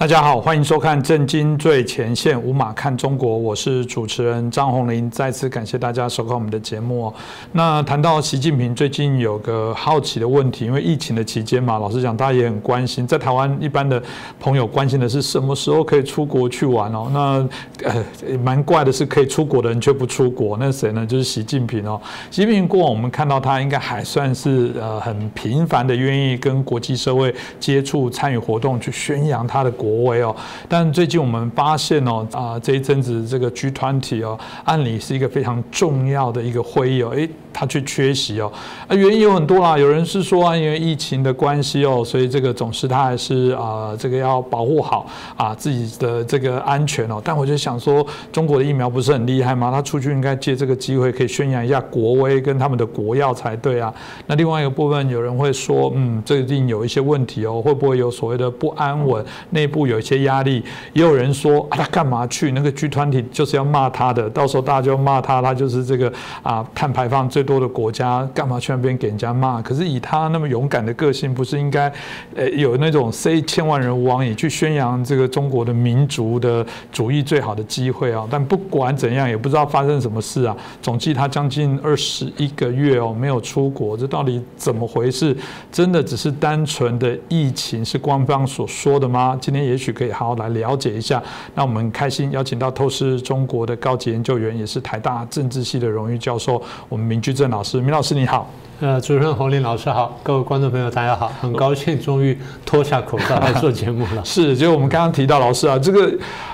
[0.00, 5.10] 大家好，欢迎收看《震惊最前线》，无马看中国，我是主持人张宏林。
[5.10, 7.12] 再次感谢大家收看我们的节目。
[7.52, 13.06] 那谈到习近平最近有个好奇的问题，因为疫情的期间嘛，老实讲，大家也很关心。
[13.06, 14.02] 在台湾，一般的
[14.40, 17.10] 朋友关心的是什么时候可以出国去玩哦。
[17.12, 18.02] 那呃，
[18.38, 21.04] 蛮怪的是，可以出国的人却不出国，那谁呢？
[21.04, 22.00] 就是习近平哦。
[22.30, 29.89] 习近平过往我们看到他应该还算是呃很频繁的愿意跟国际社会接触、参与活动，去宣扬他的国。
[29.90, 30.34] 国威哦，
[30.68, 37.28] 但最近我们发现哦，啊这一阵子这个 G 团体哦，按理是一个非常重要的一个会议哦，诶。
[37.52, 38.50] 他去缺席哦，
[38.86, 39.76] 啊，原因有很多啦。
[39.76, 45.04] 有人是说啊，因为疫情的关系哦，所以这个总是他还是啊，这个要保护好
[45.36, 47.20] 啊自己的这个安全哦。
[47.24, 49.72] 但我就想说，中国的疫苗不是很厉害吗？
[49.72, 53.92] 他出去应该借这个机会可以宣扬一下国威跟他们的国药才对啊。
[54.28, 60.64] 那另外一个部分，有人会说，嗯，最近有一些问题哦，会不会有所谓的不安稳，内部有一些压力？
[60.94, 66.10] 也有人说啊，他干嘛去那个 G 团体就是要骂他的，到时候大家就骂他，他就是这个
[66.42, 67.40] 啊碳排放最。
[67.50, 69.60] 多的国家干嘛去那边给人家骂？
[69.60, 71.92] 可是以他那么勇敢的个性，不是应该，
[72.36, 78.24] 呃，有那种 say 千万人吾往也去宣扬这个中国的民族的主义最好的机会啊？
[78.30, 80.56] 但不管怎样，也不知道发生什么事啊。
[80.80, 85.36] 总计他将近二十一个月哦，没有出国，这到底怎么回事？
[85.72, 89.36] 真的只是单纯的疫情是官方所说的吗？
[89.40, 91.22] 今天也许可以好好来了解一下。
[91.54, 97.30] 那我们开心邀请到透视中国的高级研究员，也是台大政治系的荣誉教授，我们明居。
[97.32, 98.50] 正老师，明老师你好。
[98.80, 104.24] 呃，主持人洪林老师好，各位观众朋友大家好，很高兴终于脱下口罩来做节目了。
[104.24, 106.10] 是，就我们刚刚提到老师啊，这个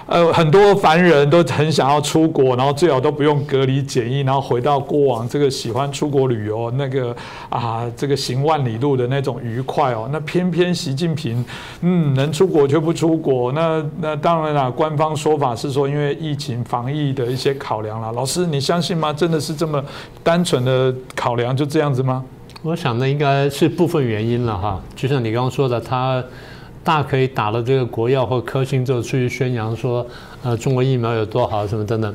[0.07, 7.15] 呃很多凡人都很想要出国，然后最好都不用隔离检疫，然后回到过往这个喜欢出国旅游那个
[7.49, 10.09] 啊这个行万里路的那种愉快哦。
[10.11, 11.45] 那偏偏习近平
[11.83, 18.11] 嗯能出国却不出国，那那当然啦，官方说法是说因为疫情防疫的一些考量了。
[18.11, 19.13] 老师你相信吗？
[19.13, 19.81] 真的是这么
[20.25, 22.16] 单纯的考量就这样子吗？
[22.67, 24.83] 我想呢，应该是部分原因了哈。
[24.97, 26.21] 就像你刚刚说的，他
[26.83, 30.05] 大可以打了这个国药或科兴之后出去宣扬说，
[30.43, 32.13] 呃，中国疫苗有多好什么等等。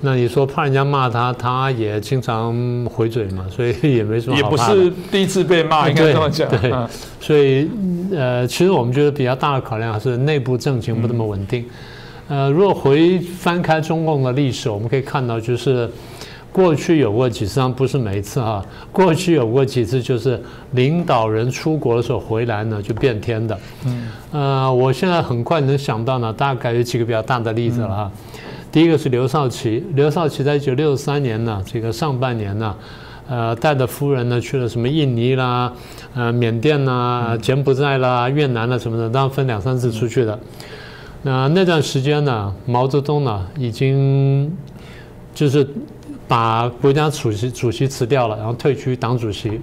[0.00, 2.54] 那你说怕人家骂他，他也经常
[2.84, 4.36] 回嘴嘛，所以也没什么。
[4.36, 6.48] 也不是第一次被骂，应该这么讲。
[6.48, 6.72] 对，
[7.20, 7.68] 所以
[8.12, 11.64] 呃，其实我们觉得比较大的考量还是内部政情不那么稳定。
[12.28, 15.90] 呃，如果回翻开中共的历史，我们可以看到就是。
[16.50, 18.64] 过去有过几次，不是每一次哈。
[18.90, 20.40] 过去有过几次，就是
[20.72, 23.58] 领导人出国的时候回来呢，就变天的。
[23.84, 28.10] 嗯，呃，我现在很快能想到呢，大概有几个比较大的例子了哈。
[28.72, 32.74] 第一个是刘少奇，刘少奇在一九六三年呢，这个上半年呢，
[33.28, 35.72] 呃，带着夫人呢去了什么印尼啦、
[36.14, 40.36] 呃缅甸啦、柬埔寨啦、越南啦什么的，当然分两三次出去的。
[41.22, 44.50] 那那段时间呢，毛泽东呢已经
[45.34, 45.68] 就是。
[46.28, 49.60] 把国家主席主席辞掉了，然后退居党主席，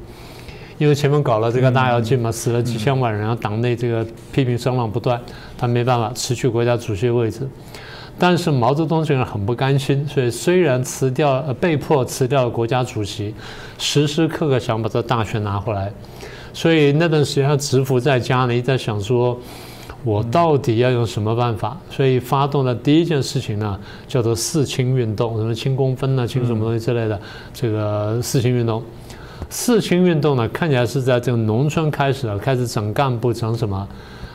[0.80, 4.04] 因为前面搞了这个大跃进嘛，死了几千万人，然后党内这个
[4.34, 5.22] 批评声浪不断，
[5.56, 7.48] 他没办法辞去国家主席的位置。
[8.18, 13.34] 但是毛泽东这个人很不甘心，所以虽然辞掉，呃，被迫辞掉了国家主席，
[13.78, 15.92] 时时刻刻想把这大权拿回来，
[16.52, 19.40] 所以那段时间他蛰伏在家呢，一直在想说。
[20.06, 21.76] 我到底要用什么办法？
[21.90, 23.78] 所以发动的第一件事情呢，
[24.08, 27.20] 叫做四清运动，什么清公分呢，清什么东西之类的，
[27.52, 28.84] 这个四清运动。
[29.50, 33.88] 四清运动呢，看起来是在这个农村开始的，开始整干部，整什么？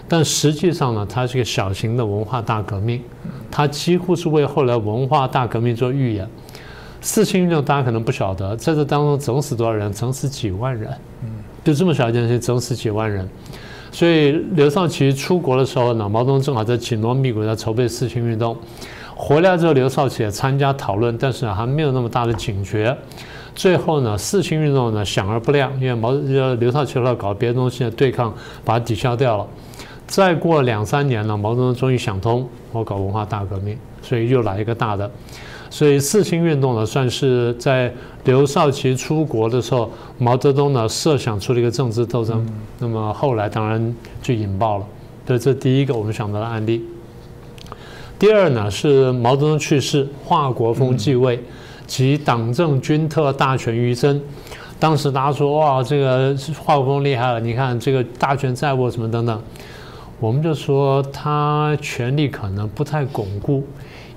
[0.08, 3.00] 但实际上呢，它是一个小型的文化大革命，
[3.48, 6.28] 它几乎是为后来文化大革命做预演。
[7.00, 9.92] 四清运动大家可能不晓得，在这当中整死多少人？
[9.92, 10.90] 整死几万人。
[11.62, 13.28] 就这么小一件事情，整死几万人。
[13.92, 18.56] 所以刘少奇出国的时候呢，毛泽东正好在紧锣密鼓在筹备四清运动。
[19.14, 22.96] 回来之后，刘少奇也参加讨论，但是还没有那么大的警觉。
[23.54, 28.32] 最后呢，四清运动呢响而不亮，因为毛刘少奇后来搞别的东西对抗，
[28.64, 29.46] 把它抵消掉了。
[30.06, 35.10] 再过两三年呢，毛泽东终于想通，我搞文化大革命，所以又来一个大的。
[35.70, 37.90] 所以四清运动呢，算是在
[38.24, 39.88] 刘少奇出国的时候，
[40.18, 42.44] 毛泽东呢设想出了一个政治斗争。
[42.80, 44.86] 那么后来当然就引爆了。
[45.24, 46.84] 对，这第一个我们想到的案例。
[48.18, 51.40] 第二呢是毛泽东去世，华国锋继位，
[51.86, 54.20] 及党政军特大权于身。
[54.80, 59.40] 当时大家说哇，这个华国锋厉害了，你看这个大权在握什么等等。
[60.18, 63.64] 我们就说他权力可能不太巩固。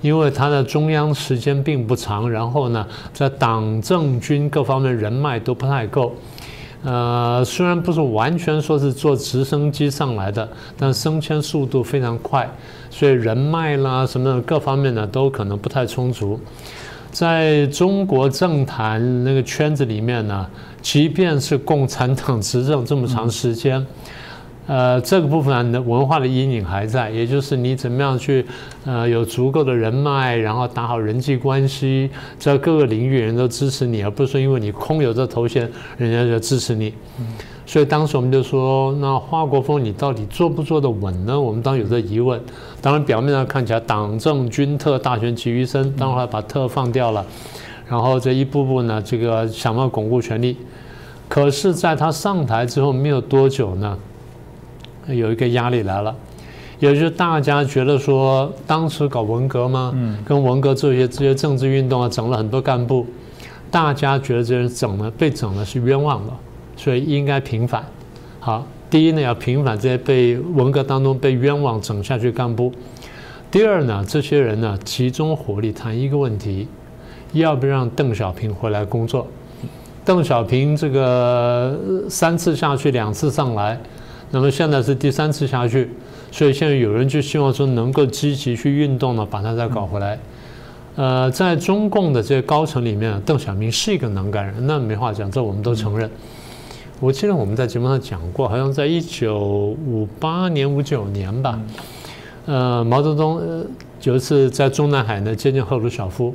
[0.04, 6.14] 因为他的中央时间并不长，然后呢，在党政军各方面人脉都不太够，
[6.82, 10.46] 呃，虽然不是完全说是坐直升机上来的，
[10.76, 12.46] 但升迁速度非常快，
[12.90, 16.38] 所以人脉啦什么的各方面呢都可能不太充足。
[17.10, 20.46] 在中国政坛那个圈子里面呢，
[20.82, 23.82] 即便是共产党执政这么长时间。
[24.66, 28.44] 呃，这个部分的文化的阴影还在，也就是你怎么样去，
[28.86, 32.08] 呃，有足够的人脉，然后打好人际关系，
[32.38, 36.94] 在各个领域人都支持你，而不是因为你空有这头衔，人家就支持你。
[37.66, 41.38] 所以当时我们就说，那华国锋你到底做不做得稳呢？
[41.38, 42.40] 我们当有这疑问。
[42.80, 47.24] 当然表面上看起来党政军特大权集于身，当然把特放掉了，
[47.86, 50.56] 然后这一步步呢，这个想办法巩固权力。
[51.28, 53.98] 可是，在他上台之后没有多久呢？
[55.08, 56.14] 有一个压力来了，
[56.78, 63.06] 也就是大家觉得说，当时搞文革嘛，嗯，跟文革做一些这些政治运动啊，整了很多干部，
[63.70, 66.32] 大家觉得这人整了被整了是冤枉的，
[66.76, 67.84] 所以应该平反。
[68.40, 72.72] 好，第一呢要平反这些被文革当中被冤枉整下去干部。
[73.50, 76.66] 第二呢，这些人呢集中火力谈一个问题，
[77.32, 79.26] 要不让邓小平回来工作？
[80.04, 81.78] 邓小平这个
[82.08, 83.78] 三次下去，两次上来。
[84.34, 85.88] 那么现在是第三次下去，
[86.32, 90.18] 所以现在有人就希望说能够积极去运动呢，把它再搞回来。
[90.96, 96.10] 呃，在中共的这些高层里面，邓小平是一个能干人，那没话讲，这我们都承认。
[96.98, 101.60] 我记得我们在节目上讲过，好像在一九五八年、五九年吧，
[102.46, 103.40] 呃，毛泽东
[104.02, 106.34] 有一次在中南海呢接见赫鲁晓夫，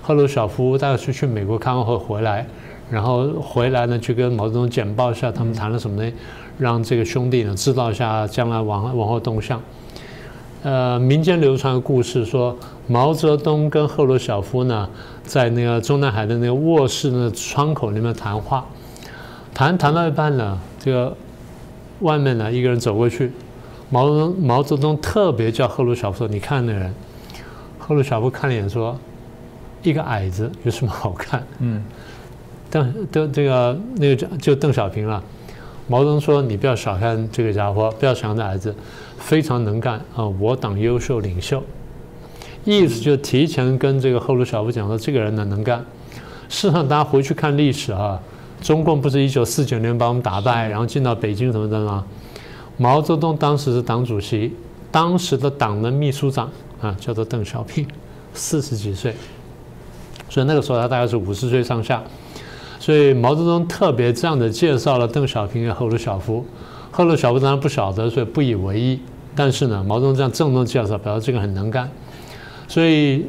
[0.00, 2.46] 赫鲁晓夫大概是去美国看完后回来，
[2.90, 6.12] 然后回来呢去跟毛泽东简报一下他们谈了什么呢？
[6.58, 9.60] 让这个兄弟呢知道一下将来往往后动向。
[10.62, 12.54] 呃，民间流传的故事说，
[12.86, 14.86] 毛泽东跟赫鲁晓夫呢
[15.24, 18.66] 在那个中南海的那个卧室的窗口里面谈话，
[19.54, 21.16] 谈谈到一半呢，这个
[22.00, 23.32] 外面呢一个人走过去，
[23.88, 26.92] 毛泽东毛泽东特别叫赫鲁晓夫说：“你看那人。”
[27.78, 28.96] 赫鲁晓夫看了一眼说
[29.82, 31.82] ：“一个矮子有什么好看？”嗯，
[32.70, 35.22] 邓邓这个那个就邓小平了。
[35.88, 38.72] 毛泽东说：“你不要小看这个家伙，不要小看这儿子，
[39.18, 40.24] 非常能干啊！
[40.24, 41.60] 我党优秀领袖，
[42.64, 45.84] 意思就提前跟这个赫鲁晓夫讲说，这个人呢能干。
[46.48, 48.20] 事实上，大家回去看历史啊，
[48.62, 52.06] 中共不是一九四九年把我们打败，然后进到北京什么的吗？
[52.76, 54.54] 毛泽东当时是党主席，
[54.92, 56.48] 当时的党的秘书长
[56.80, 57.84] 啊，叫做邓小平，
[58.32, 59.12] 四十几岁，
[60.28, 62.00] 所以那个时候他大概是五十岁上下。”
[62.80, 66.44] 所以毛泽东特别这样的介绍了邓小平和赫鲁晓夫，
[66.90, 68.98] 赫鲁晓夫当然不晓得，所以不以为意。
[69.36, 71.88] 但是呢，毛泽东这样郑重介绍，表示这个很能干。
[72.66, 73.26] 所以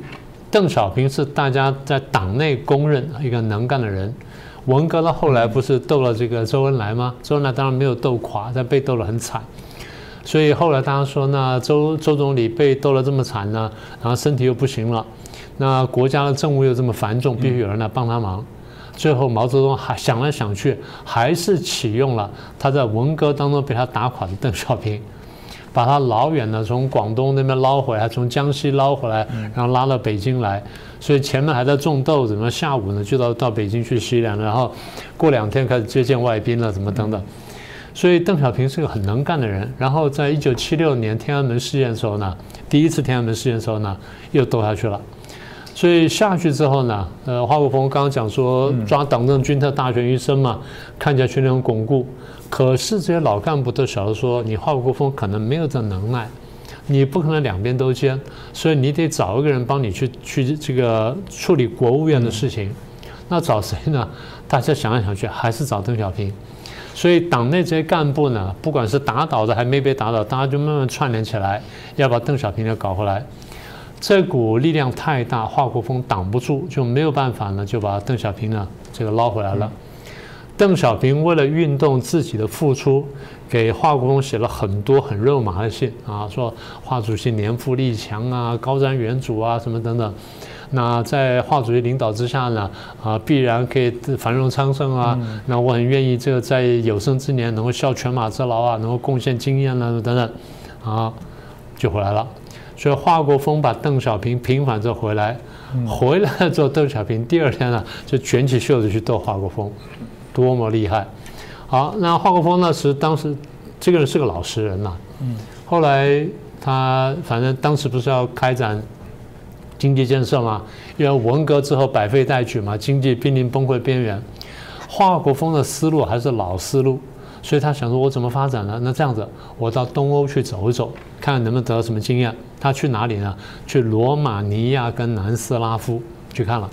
[0.49, 4.13] 邓小平是大家在党内公认一个能干的人。
[4.67, 7.13] 文革到后来不是斗了这个周恩来吗？
[7.21, 9.41] 周恩来当然没有斗垮，但被斗得很惨。
[10.23, 13.69] 所以后来大家说，那周周总理被斗得这么惨呢，
[14.01, 15.05] 然后身体又不行了，
[15.57, 18.45] 那国家的政务又这么繁重，必须有人来帮他忙。
[18.95, 22.29] 最后，毛泽东还想来想去，还是启用了
[22.59, 25.01] 他在文革当中被他打垮的邓小平，
[25.73, 30.61] 把他老远的从广东那边捞回来，从江西捞回来，然后拉到北京来。
[30.99, 34.71] 所以前面还在种豆子，那下午呢就到到北京去洗脸，然后
[35.17, 37.19] 过两天开始接见外宾了，怎么等等。
[37.93, 39.69] 所以邓小平是个很能干的人。
[39.77, 42.37] 然后在一九七六年天安门事件的时候呢，
[42.69, 43.97] 第一次天安门事件的时候呢，
[44.31, 45.01] 又斗下去了。
[45.81, 50.59] 所以下去之后呢，呃，华国锋刚刚讲说抓党政军特大权于身嘛，
[50.99, 52.05] 看起来权力很巩固。
[52.51, 56.27] 可是这些老干部都晓得说，你华国锋可能没有这能耐，
[56.85, 58.21] 你不可能两边都兼，
[58.53, 62.71] 所以你得找一个人帮你去去这个处理国务院的事情。
[63.27, 64.07] 那找谁呢？
[64.47, 66.31] 大家想来想去，还是找邓小平。
[66.93, 71.59] 所以党内这些干部呢，不管是打倒的还没被打倒，大家就慢慢串联起来，
[71.95, 73.25] 要把邓小平给搞回来。
[74.01, 79.71] 这股力量太大，华国锋挡不住，就没有办法呢，就把邓小平呢这个捞回来了。
[80.57, 83.05] 邓小平为了运动自己的付出，
[83.47, 86.51] 给华国锋写了很多很肉麻的信啊，说
[86.83, 90.13] 华主席年富力强啊，高瞻远瞩啊，什么等等。
[90.71, 92.69] 那在华主席领导之下呢，
[93.03, 95.15] 啊，必然可以繁荣昌盛啊。
[95.45, 100.31] 那我很愿意这个在有生之年能够效犬马之劳啊，能够贡献经验啊，等等，
[100.83, 101.13] 啊，
[101.77, 102.27] 就回来了。
[102.81, 105.37] 所以华国锋把邓小平平反之后回来，
[105.87, 109.71] 回来了之后，邓小平第二天呢就卷起袖子去斗华国锋，
[110.33, 111.05] 多么厉害！
[111.67, 113.35] 好，那华国锋呢是当时
[113.79, 114.97] 这个人是个老实人呐。
[115.21, 115.37] 嗯。
[115.63, 116.25] 后来
[116.59, 118.81] 他反正当时不是要开展
[119.77, 120.63] 经济建设嘛，
[120.97, 124.19] 因为文革之后百废待举嘛，经济濒临崩溃边缘。
[124.89, 126.99] 华国锋的思路还是老思路，
[127.43, 128.79] 所以他想说，我怎么发展呢？
[128.81, 130.91] 那这样子，我到东欧去走一走，
[131.21, 132.35] 看看能不能得到什么经验。
[132.59, 133.35] 他去哪里呢？
[133.65, 136.01] 去罗马尼亚跟南斯拉夫
[136.33, 136.69] 去看了，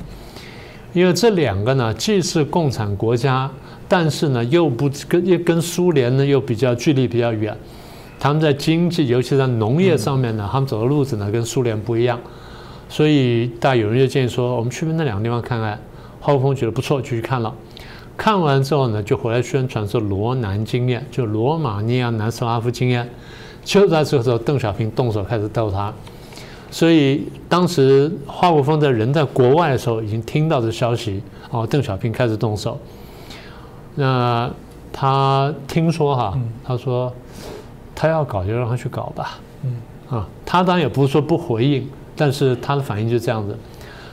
[0.93, 3.51] 因为这两个呢，既是共产国家，
[3.87, 7.57] 但是呢，又不跟又跟苏联呢又比较距离比较远。
[8.19, 12.19] 他们在经济，尤其在农业上面呢，他们走的路子呢跟苏联不一样。
[12.89, 15.79] 所以，大家有人就建议说，我们去那两个地方看看。
[16.21, 17.55] 浩峰觉得不错，就去看了。
[18.17, 23.09] 看完之后呢，就回来宣传说罗南经验，就罗马尼亚、南斯拉夫经验。
[23.69, 25.93] 就在这个时候，邓小平动手开始逗他。
[26.71, 32.79] 所以当时华国锋在人在国外的时候，已经听到这消息哦，邓小平开始动手。
[33.95, 34.51] 那
[34.91, 37.13] 他听说哈，他说
[37.95, 39.39] 他要搞就让他去搞吧。
[39.63, 39.77] 嗯
[40.09, 41.87] 啊，他当然也不是说不回应。
[42.17, 43.57] 但是他的反应就这样子，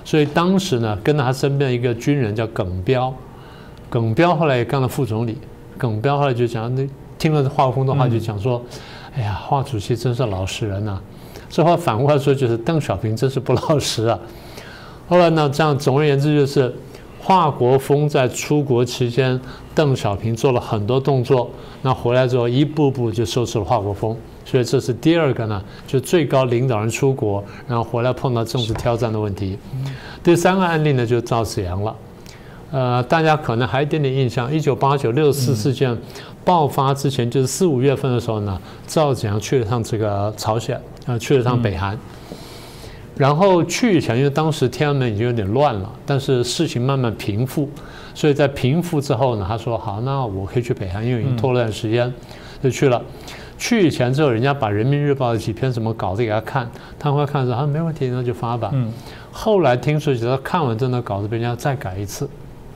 [0.04, 3.12] 所以当时呢，跟他身边一个军人叫耿彪，
[3.90, 5.38] 耿彪后来也干了副总理，
[5.78, 6.86] 耿彪后来就讲，那
[7.18, 8.62] 听了华国锋的话就讲说，
[9.16, 11.00] 哎呀，华主席真是老实人呐。
[11.50, 14.20] 这话反过来说就是邓小平真是不老实啊。
[15.08, 16.74] 后来呢，这样总而言之就是，
[17.22, 19.40] 华国锋在出国期间，
[19.74, 21.50] 邓小平做了很多动作，
[21.82, 24.16] 那回来之后一步步就收拾了华国锋。
[24.44, 29.58] 所以这是第二个呢，就最高领导人出国，然后回来碰到政治挑战的问题。
[30.24, 31.96] 第三个案例呢，就是赵子阳了。
[32.72, 35.96] 呃，大家可能还有一点点印象，一九八九六四事件
[36.46, 41.98] 爆发之前，就是四五月份的时候呢，赵子阳去了趟这个朝鲜，啊，去了趟北韩。
[43.18, 47.70] 然后去以前，因为当时天安门已经有点乱了，但是事情慢慢平复，
[48.14, 52.14] 所以在平复之后呢，他说好，那我可以去北韩，因为已经拖了段时间，
[52.62, 53.02] 就去了。
[53.58, 58.70] 去以前之后，人家把人民日报的几篇什么稿子给他看，他会看说啊没问题，那就发吧。
[58.74, 58.92] 嗯。
[59.32, 62.30] 后来听说，他看完这个稿子，被人家再改一次，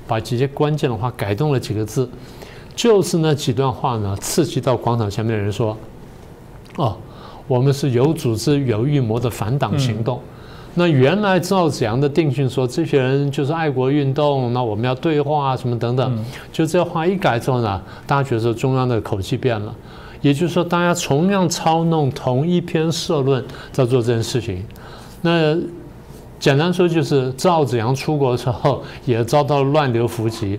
[0.07, 2.09] 把几些关键的话改动了几个字，
[2.79, 5.75] 就是那几段话呢，刺激到广场前面的人说
[6.79, 6.95] ：“哦，
[7.45, 10.17] 我们是有组织、有预谋的反党行动。”
[10.75, 19.75] 那原来赵子阳的定性说，这些人就是爱国运动，那我们要对话啊什么等等，就这话一改之后呢，大家觉得中央的口气变了。
[20.21, 23.43] 也就是说，大家同样操弄同一篇社论
[23.73, 24.63] 在做这件事情。
[25.21, 25.53] 那
[26.39, 30.57] 简单说，就是赵子阳出国之后也遭到乱流伏击。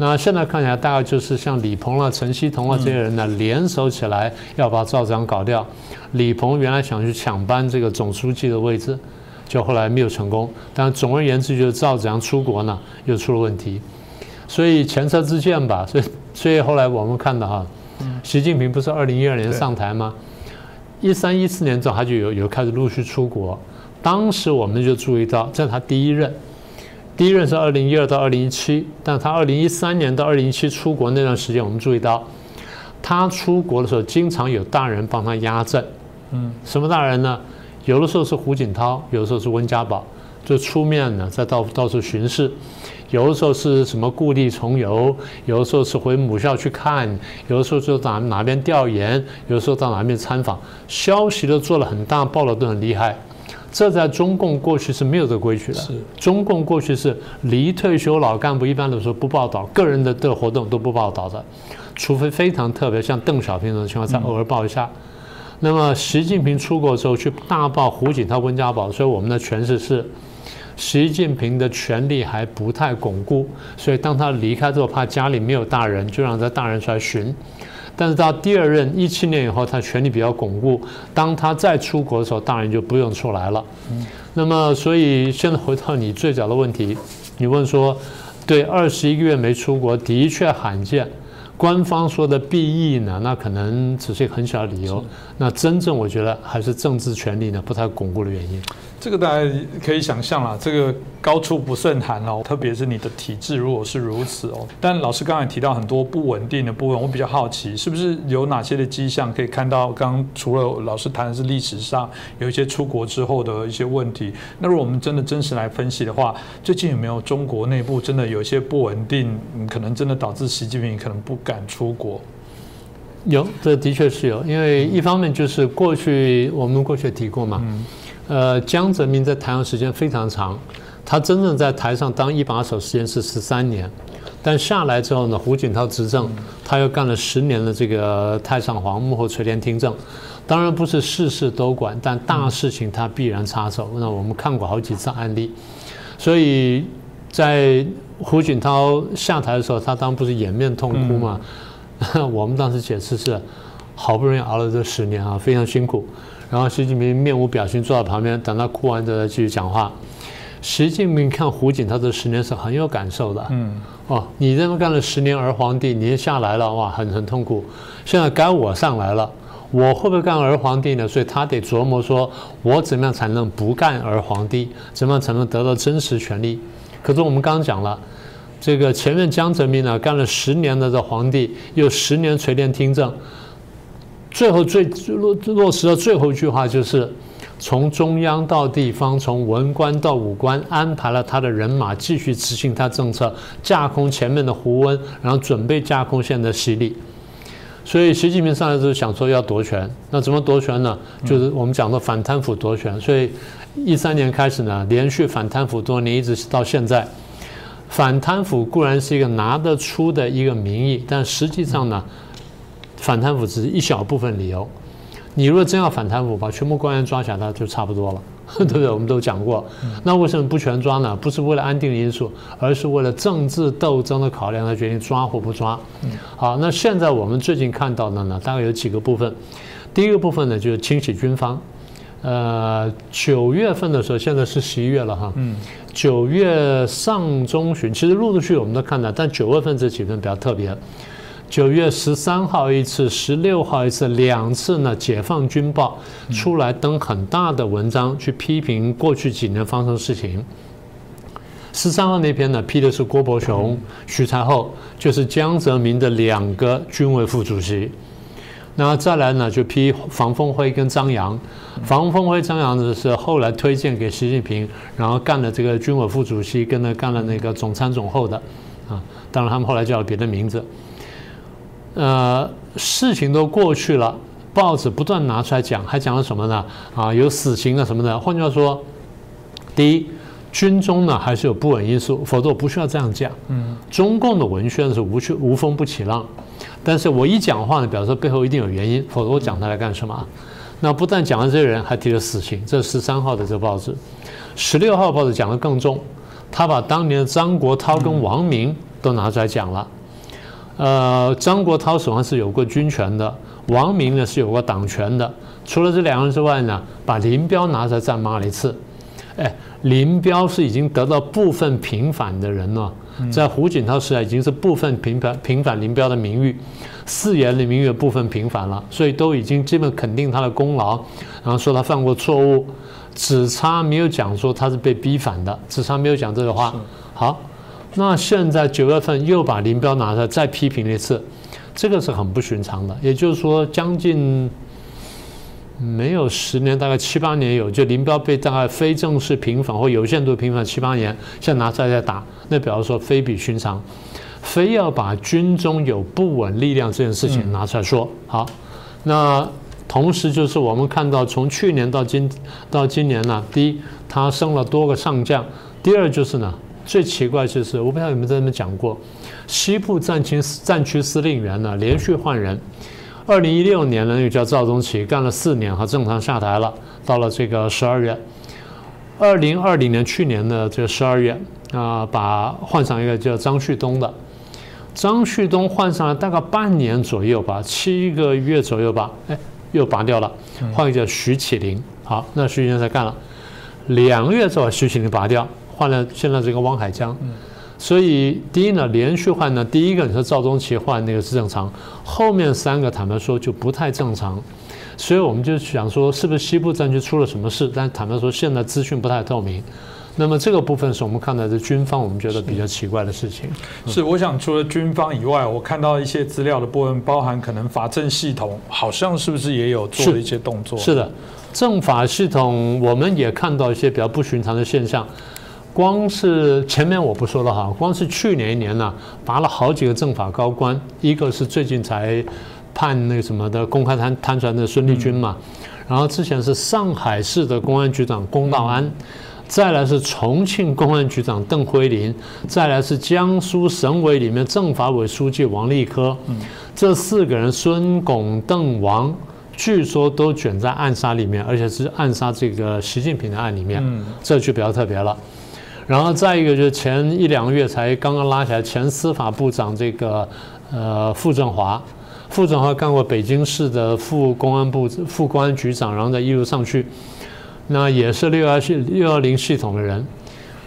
[0.00, 5.66] 那现在看起来，大概就是像李鹏了、陈希同了这些人呢，联手起来要把赵子阳搞掉。
[6.12, 8.96] 李鹏原来想去抢班这个总书记的位置，
[9.48, 10.48] 就后来没有成功。
[10.72, 13.80] 但总而言之，就是赵子阳出国呢又出了问题。
[14.46, 15.84] 所以前车之鉴吧。
[15.90, 17.66] 所以，所以后来我们看到哈。
[18.22, 20.14] 习近平不是二零一二年上台吗？
[21.00, 23.58] 一三一四年之后，他就有有开始陆续出国。
[24.00, 26.32] 当时我们就注意到，这是他第一任，
[27.18, 32.22] 第一任是二零一二到二零一七，但他二零一三年到二零一七出国那段时间，我们注意到，
[33.02, 35.84] 他出国的时候经常有大人帮他压阵。
[36.30, 37.40] 嗯，什么大人呢？
[37.86, 40.06] 有的时候是胡锦涛，有的时候是温家宝，
[40.44, 42.48] 就出面呢，在到到处巡视。
[43.10, 45.12] 有的时候是什么故地重游，
[45.44, 49.12] 有的时候是回母校去看，有的时候就到哪边调研，
[49.48, 50.56] 有的时候到哪边参访，
[50.86, 53.18] 消息都做了很大，报道都很厉害。
[53.70, 55.80] 这在中共过去是没有这个规矩的。
[56.16, 61.44] 中共过去是离退休老干部一般的时候不报道，个人的的活动都不报道的，
[61.94, 64.88] 除非非常特别，像邓小平这种情况才偶尔报一下。
[65.60, 70.04] 那么习近平出国的时候去大报胡锦涛、温家宝，所以我们的诠释是。
[70.76, 77.34] 习近平的权力还不太巩固，所以当他离开之后，怕家里没有大人，就让这大人出来巡。
[78.00, 80.80] 但是到第二任一七年以后，他权力比较巩固，
[81.12, 83.64] 当他再出国的时候，当然就不用出来了。
[84.34, 86.96] 那么，所以现在回到你最早的问题，
[87.38, 87.96] 你问说，
[88.46, 91.10] 对，二十一个月没出国的确罕见。
[91.56, 95.04] 官方说的 B E 呢，那可能只是一个很小的理由。
[95.38, 98.62] 那真正我觉得还是政治权力呢不太巩固的原因。
[99.00, 99.50] 这个大家
[99.84, 104.66] 可以想象啦，这个高处不胜寒哦，特别是你的体质如果是如此哦。
[104.80, 109.90] 但老师刚才提到很多不稳定的部分，我比较好奇，是不是有哪些的迹象可以看到？
[109.92, 112.08] 刚除了老师谈的是历史上
[112.38, 119.36] 有一些出国之后的一些问题，那如果我们真的真实来分析的话，最近有没有中国内部真的有一些不稳定，
[119.68, 122.20] 可能真的导致习近平可能不敢出国？
[123.24, 127.62] 有，这的确是有，因为一方面就是过去我们过去提过嘛。
[128.28, 130.56] 呃，江泽民在台湾时间非常长，
[131.10, 133.90] 他真正在台上当一把手时间是十三年，
[134.42, 136.28] 但下来之后呢，胡锦涛执政，
[136.62, 139.94] 他又干了十年的这个太上皇幕后垂帘听政，
[140.46, 143.88] 当然不是事事都管，但大事情他必然插手。
[143.94, 145.50] 那我们看过好几次案例，
[146.18, 146.84] 所以
[147.30, 147.86] 在
[148.18, 151.40] 胡锦涛下台的时候，他当不是掩面痛哭嘛？
[152.30, 153.40] 我们当时解释是，
[153.94, 156.06] 好不容易熬了这十年啊，非常辛苦。
[156.50, 159.90] 然后习近平面无表情坐在旁边，等他哭完之后再继续讲话。
[160.60, 163.46] 习近平看胡锦涛这十年是很有感受的。
[163.50, 163.80] 嗯。
[164.08, 167.62] 哦，你这么干了十年儿皇帝，你下来了哇，很很痛苦。
[168.06, 169.30] 现在该我上来了，
[169.70, 171.06] 我会不会干儿皇帝呢？
[171.06, 172.30] 所以他得琢磨说，
[172.62, 174.70] 我怎么样才能不干儿皇帝？
[174.94, 176.58] 怎么样才能得到真实权利？
[177.02, 178.00] 可是我们刚刚讲了，
[178.58, 183.14] 这个前面江泽民呢，干了十年的这皇帝，又十年垂帘听政，
[184.30, 187.12] 最后最落落实的最后一句话就是。
[187.58, 196.96] 从中央到地方，从文官到武官，安排了他的人马继续执行他政策，架空前面的胡温，然后准备架空现在的习李。
[197.84, 200.96] 所以习近平上来之后想说要夺权，那怎么夺权呢？
[201.24, 203.00] 就是我们讲的反贪腐夺权。
[203.00, 203.30] 所以
[203.74, 207.08] 一三年开始呢，连续反贪腐多年，一直到现在。
[207.88, 212.04] 反贪腐固然是一个拿得出的一个名义，但实际上呢，
[212.96, 214.68] 反贪腐只是一小部分理由。
[215.34, 218.22] 你如果真要反贪腐，把全部官员抓起来，那就差不多了，
[218.58, 218.90] 对不对？
[218.90, 219.64] 我们都讲过，
[220.02, 221.16] 那为什么不全抓呢？
[221.16, 225.78] 不是为了安定的因素，而是为了政治斗争的考量来决定抓或不抓。
[226.36, 229.32] 好，那现在我们最近看到的呢，大概有几个部分。
[229.94, 231.60] 第一个部分呢，就是清洗军方。
[232.20, 235.32] 呃，九月份的时候，现在是十一月了哈。
[235.36, 235.54] 嗯。
[235.92, 240.76] 九月上中旬，其实陆陆续我们都看到，但九月份这几份比较特别。
[241.48, 244.94] 九月十三号一次，十六号一次，两次呢。
[244.94, 245.96] 解放军报
[246.30, 250.44] 出来登很大的文章，去批评过去几年发生的事情。
[251.72, 257.90] 十三号那篇呢，批的是郭伯雄、徐才厚，就是江泽民的两个军委副主席。
[258.76, 261.38] 那再来呢，就批房峰辉跟张扬。
[261.82, 268.36] 房峰辉、张扬呢是后来推荐给习近平，然后干了这个军委副主席，跟他干了那个总参总后的。
[268.88, 270.62] 啊，当然他们后来叫了别的名字。
[271.98, 274.14] 呃，事情都过去了，
[274.54, 276.64] 报纸不断拿出来讲，还讲了什么呢？
[276.94, 278.16] 啊，有死刑的什么的。
[278.20, 278.80] 换句话说，
[279.74, 280.06] 第一，
[280.52, 283.32] 军中呢还是有不稳因素，否则我不需要这样讲。
[283.48, 286.24] 嗯，中共的文宣是无去无风不起浪，
[286.84, 290.24] 但是我一讲话呢，表示背后一定有原因，否则我讲它来干什么？
[290.78, 292.62] 那不但讲了这些人，还提了死刑。
[292.64, 293.92] 这十三号的这个报纸，
[294.54, 295.98] 十六号报纸讲的更重，
[296.52, 299.84] 他把当年的张国焘跟王明都拿出来讲了。
[300.78, 303.36] 呃，张国焘手上是有过军权的，
[303.66, 305.30] 王明呢是有过党权的。
[305.64, 308.74] 除了这两个人之外呢，把林彪拿出来再骂了一次。
[309.36, 312.92] 哎，林彪是已经得到部分平反的人了，
[313.30, 316.56] 在胡锦涛时代已经是部分平反平反林彪的名誉，
[317.04, 320.96] 四言的名誉部分平反了，所以都已经基本肯定他的功劳，
[321.42, 322.64] 然后说他犯过错误，
[323.16, 326.72] 只差没有讲说他是被逼反的，只差没有讲这个话。
[327.14, 327.40] 好。
[327.98, 331.20] 那现在九月份又把林彪拿出来再批评一次，
[331.74, 332.96] 这个是很不寻常的。
[333.02, 334.48] 也就是说，将近
[335.80, 343.82] 没有十年，大概七八年有，就林彪被大概非正式平反或有限度平反七八年，现在拿出来再打，那表示说非比寻常，
[344.42, 348.08] 非要把军中有不稳力量这件事情拿出来说。
[348.28, 348.46] 好，
[349.02, 349.44] 那
[349.88, 352.30] 同时就是我们看到从去年到今
[352.70, 355.44] 到今年呢，第一他升了多个上将，
[355.82, 356.54] 第二就是呢。
[356.88, 358.98] 最奇怪就是，我不知道有没有在那边讲过，
[359.46, 362.58] 西部战区战区司令员呢连续换人。
[363.26, 366.72] 二零一六年呢，又叫赵宗奇，干了四年，哈，正常下台了。
[367.04, 368.18] 到了这个十二月，
[369.18, 371.38] 二零二零年去年的这个十二月
[371.72, 374.14] 啊，把换上一个叫张旭东的。
[374.94, 379.38] 张旭东换上了大概半年左右吧，七个月左右吧，哎，
[379.72, 380.32] 又拔掉了，
[380.72, 381.80] 换一个叫徐启林。
[382.02, 383.14] 好，那徐启林才干了
[383.88, 385.46] 两个月之后，徐启林拔掉。
[385.78, 387.16] 换了现在这个汪海江，
[387.78, 394.42] 所以第一呢，连续换呢，第一个你说赵忠奇换那个是正常，后面三个坦白说就不太正常，
[394.96, 397.70] 所以我们就想说是不是西部战区出了什么事？
[397.72, 399.62] 但坦白说现在资讯不太透明，
[400.16, 403.48] 那么这个部分是我们看到的军方我们觉得比较奇怪的事情。
[403.86, 410.76] 是，我想除了军方以外，我看到一些资料的部分，包含可能法政系统好像是不是也有做了一些动作？
[410.76, 411.08] 是的，
[411.52, 415.06] 政法系统我们也看到一些比较不寻常的现象。
[415.78, 418.92] 光是前面我不说了哈，光是去年一年呢，
[419.24, 422.20] 罚了好几个政法高官，一个是最近才
[422.74, 425.36] 判那个什么的公开贪贪船的孙立军嘛，
[425.86, 428.90] 然后之前是上海市的公安局长龚道安，
[429.46, 432.12] 再来是重庆公安局长邓辉林，
[432.48, 436.16] 再来是江苏省委里面政法委书记王立科，
[436.74, 439.14] 这四个人孙巩邓王，
[439.56, 443.80] 据说都卷在暗杀里面，而且是暗杀这个习近平的案里面，
[444.24, 445.16] 这就比较特别了。
[445.88, 450.28] 然后再一个就是前一两个月才刚刚拉起来前司法部长这个
[450.70, 451.82] 呃傅政华，
[452.28, 456.86] 傅政华干过北京市的副公安部副公安局长，然后再一路上去，
[457.68, 460.06] 那也是六幺系六幺零系统的人。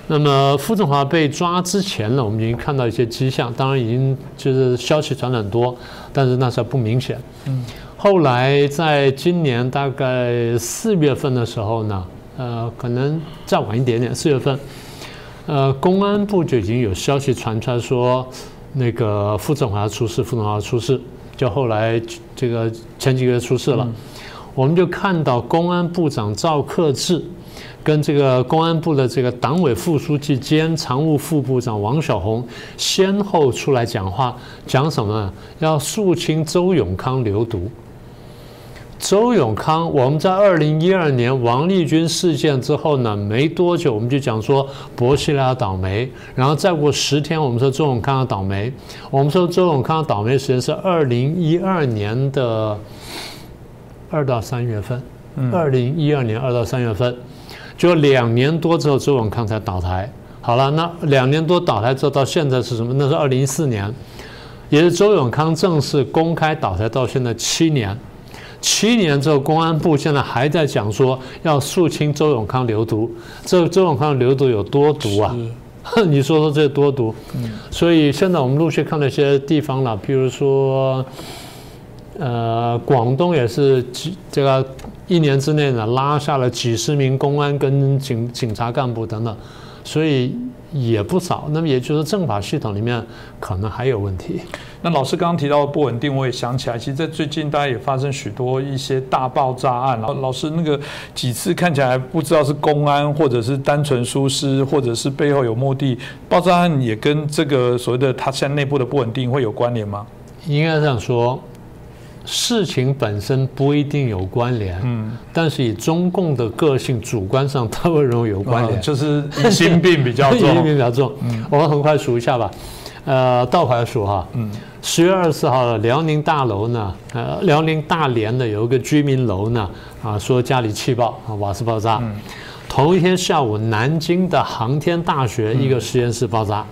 [0.07, 5.77] 那么傅政华被抓之前呢，我们已经看到一些迹象，当然已经就是消息传很多，
[6.11, 7.17] 但是那时候不明显。
[7.45, 7.63] 嗯。
[7.95, 12.03] 后来在今年大概四月份的时候呢，
[12.39, 14.59] 呃，可能再晚一点点，四月份。
[15.47, 18.25] 呃，公安部就已经有消息传出来说，
[18.73, 21.01] 那个傅政华出事，傅政华出事，
[21.35, 21.99] 就后来
[22.35, 23.87] 这个前几个月出事了，
[24.53, 27.23] 我们就看到公安部长赵克志
[27.83, 35.33] 跟这个公安部的这个党委副书记兼常务副部长王晓红先后出来讲话，讲什么呢？
[35.59, 37.69] 要肃清周永康流毒。
[39.01, 48.71] 周永康，我们在二零一二年王立军事件之后呢，没多久我们就讲说薄熙来倒霉，然后再过十天，我们说周永康要倒霉。
[49.09, 52.77] 我们说周永康倒霉时间是二零一二年的
[54.11, 55.01] 二到三月份，
[55.51, 57.13] 二零一二年二到三月份，
[57.75, 60.09] 就两年多之后，周永康才倒台。
[60.41, 62.93] 好了，那两年多倒台之后到现在是什么？
[62.93, 63.91] 那是二零一四年，
[64.69, 67.97] 也是周永康正式公开倒台到现在七年。
[68.61, 73.11] 七年之后，公安部现在还在讲说要肃清周永康流毒，
[73.43, 75.35] 这周永康流毒有多毒啊？
[76.07, 77.13] 你说说这多毒？
[77.71, 81.03] 所以现在我们陆续看了一些地方了，比如说，
[82.19, 84.63] 呃，广东也是几这个
[85.07, 89.35] 一年之内呢拉下了几十名公安跟警警察干部等等，
[89.83, 90.35] 所以
[90.71, 91.47] 也不少。
[91.51, 93.03] 那么也就是政法系统里面
[93.39, 94.41] 可能还有问题。
[94.81, 99.99] 那老师刚刚提到不稳定，我也想起来，其实，在最近大家也发生许多一些大爆炸案。
[99.99, 100.79] 然后老师那个
[101.13, 110.05] 几次看起来不知道是公安，或者是单纯疏失，或者是背后有目的，爆炸案也跟这个所谓的他现在内部的不稳定会有关联吗？
[110.47, 111.39] 应该这样说，
[112.25, 121.11] 事情本身不一定有关联，嗯，但是以中共的个性主观上，他会认为有关联，就是心病比较重， 心病比较重。
[121.23, 122.49] 嗯，我们很快数一下吧。
[123.03, 124.51] 呃，倒回来数哈，嗯，
[124.83, 129.67] 十月二十四号，辽宁大楼呢，呃，辽宁大连的有一个居民楼呢，
[130.03, 131.99] 啊，说家里气爆啊，瓦斯爆炸。
[132.69, 136.63] 同一天下午，南京的航天大学一个实验室爆炸。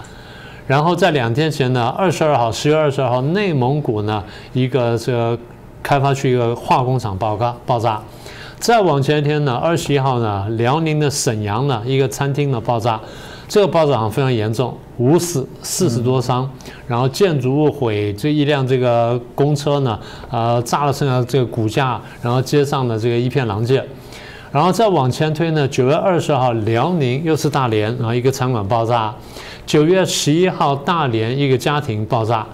[0.70, 5.36] 然后在两天前呢，二十二号，十月二十二号，内蒙古呢一个这个
[5.82, 8.00] 开发区一个化工厂爆炸爆炸。
[8.60, 13.02] 再往前一天呢，二十一号呢，辽宁的沈阳呢一个餐厅呢爆炸。
[13.48, 16.48] 这个爆炸非常严重，五死四十多伤，
[16.86, 23.84] 然后建筑物毁，这一辆这个公车呢，呃，炸了剩下这个骨架，然后街上的这个一片狼藉，
[24.52, 29.14] 然后再往前推呢，九月二十号，辽宁又是大连，然后一个餐馆爆炸，
[29.66, 32.46] 九月十一号，大连一个家庭爆炸，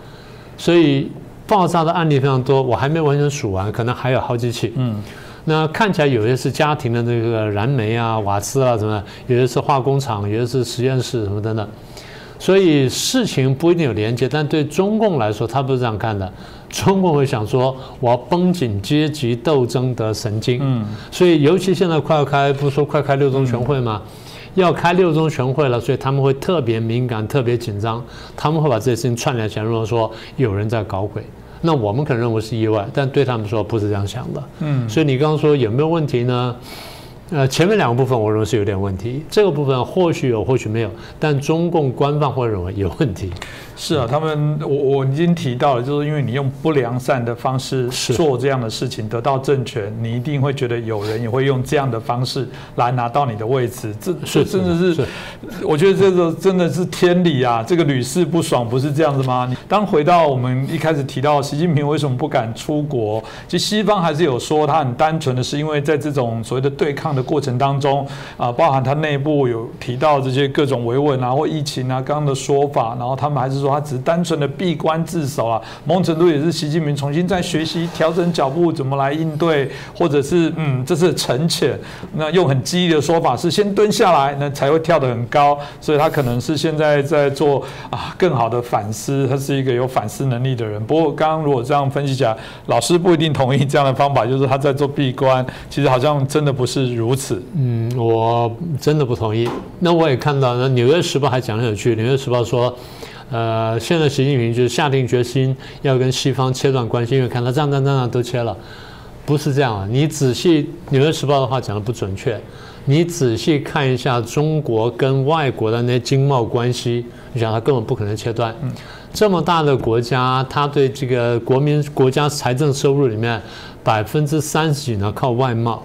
[0.57, 1.09] 所以
[1.47, 4.73] 爆炸的案例非常多，我还没完全数完，可能还有好几起。
[4.75, 5.01] 嗯。
[5.47, 11.69] 那看起来有些是家庭的那个燃煤啊、瓦斯啊什么，有些是化工厂，有些是实验室什么等等，
[12.37, 14.27] 所以事情不一定有连接。
[14.27, 16.31] 但对中共来说，他不是这样看的。
[16.69, 20.59] 中共会想说，我要绷紧阶级斗争的神经。
[20.61, 20.85] 嗯。
[21.11, 24.01] 所以，尤其现在快要开，不是说快开六中全会吗？
[24.55, 28.03] 要开六中全会了，所以他们会特别敏感、特别紧张，
[28.37, 31.21] 他们会把这些事情串联起来，如果说有人在搞鬼。
[31.61, 34.43] 那我们可能认为是意外，但对他们说不是这样想的。
[34.59, 36.55] 嗯，所以你刚刚说有没有问题呢？
[37.31, 43.31] 呃，前面两个部分我认为是有点问题，这个部分或许有，或许没有，但中共官方会认为有问题。
[43.77, 53.93] 是啊，他们我我已经提到了，就是因为你用不良善的方式做这样的事情，得到政权，你一定会觉得有人也会用这样的方式来拿到你的位置。
[53.99, 55.05] 这这真的是，
[55.63, 57.61] 我觉得这个真的是天理啊！
[57.67, 59.51] 这个屡试不爽，不是这样子吗？
[59.67, 68.07] 当回到我们一开始提到习近平为什么不敢出国，其实西方还是有说他很单纯的是因为在这种所谓的对抗的过程当中
[68.37, 73.55] 啊，包含他内部有提到这些各种维稳啊或疫情啊刚刚的说法，然后他们还是。
[73.65, 81.79] 说他只是单纯的闭关自守啊，某种程度也是习近平重新在学习调整脚步，怎么来应对，或者是嗯，这是沉潜。
[82.13, 85.57] 那用很激的说法是先蹲下来，那才会跳得很高。
[85.81, 90.85] 所以他可能是现在在做啊更好的反思，他是一个有反思能力的人。
[90.85, 97.43] 不过刚刚如果这样分析起来，老师不一定同意这样的方法，就是他在做闭关，其实好像真的不是如此。
[97.57, 99.49] 嗯，我真的不同意。
[99.79, 102.73] 那我也看到，那《纽约时报》还讲得有趣，《纽约时报》说。
[103.31, 108.55] 呃，现在习近平就是下定决心要跟西方切断关系，因为看他这样、这样、这样都切了，
[109.25, 109.87] 不是这样啊！
[109.89, 112.39] 你仔细《纽约时报》的话讲的不准确，
[112.85, 118.53] 你仔细看一下中国跟外国的那些经贸关系，你想他根本不可能切断。
[119.11, 123.41] 这么大的国家，他对这个国民国家财政收入里面
[123.83, 125.83] 百分之三十几呢靠外贸，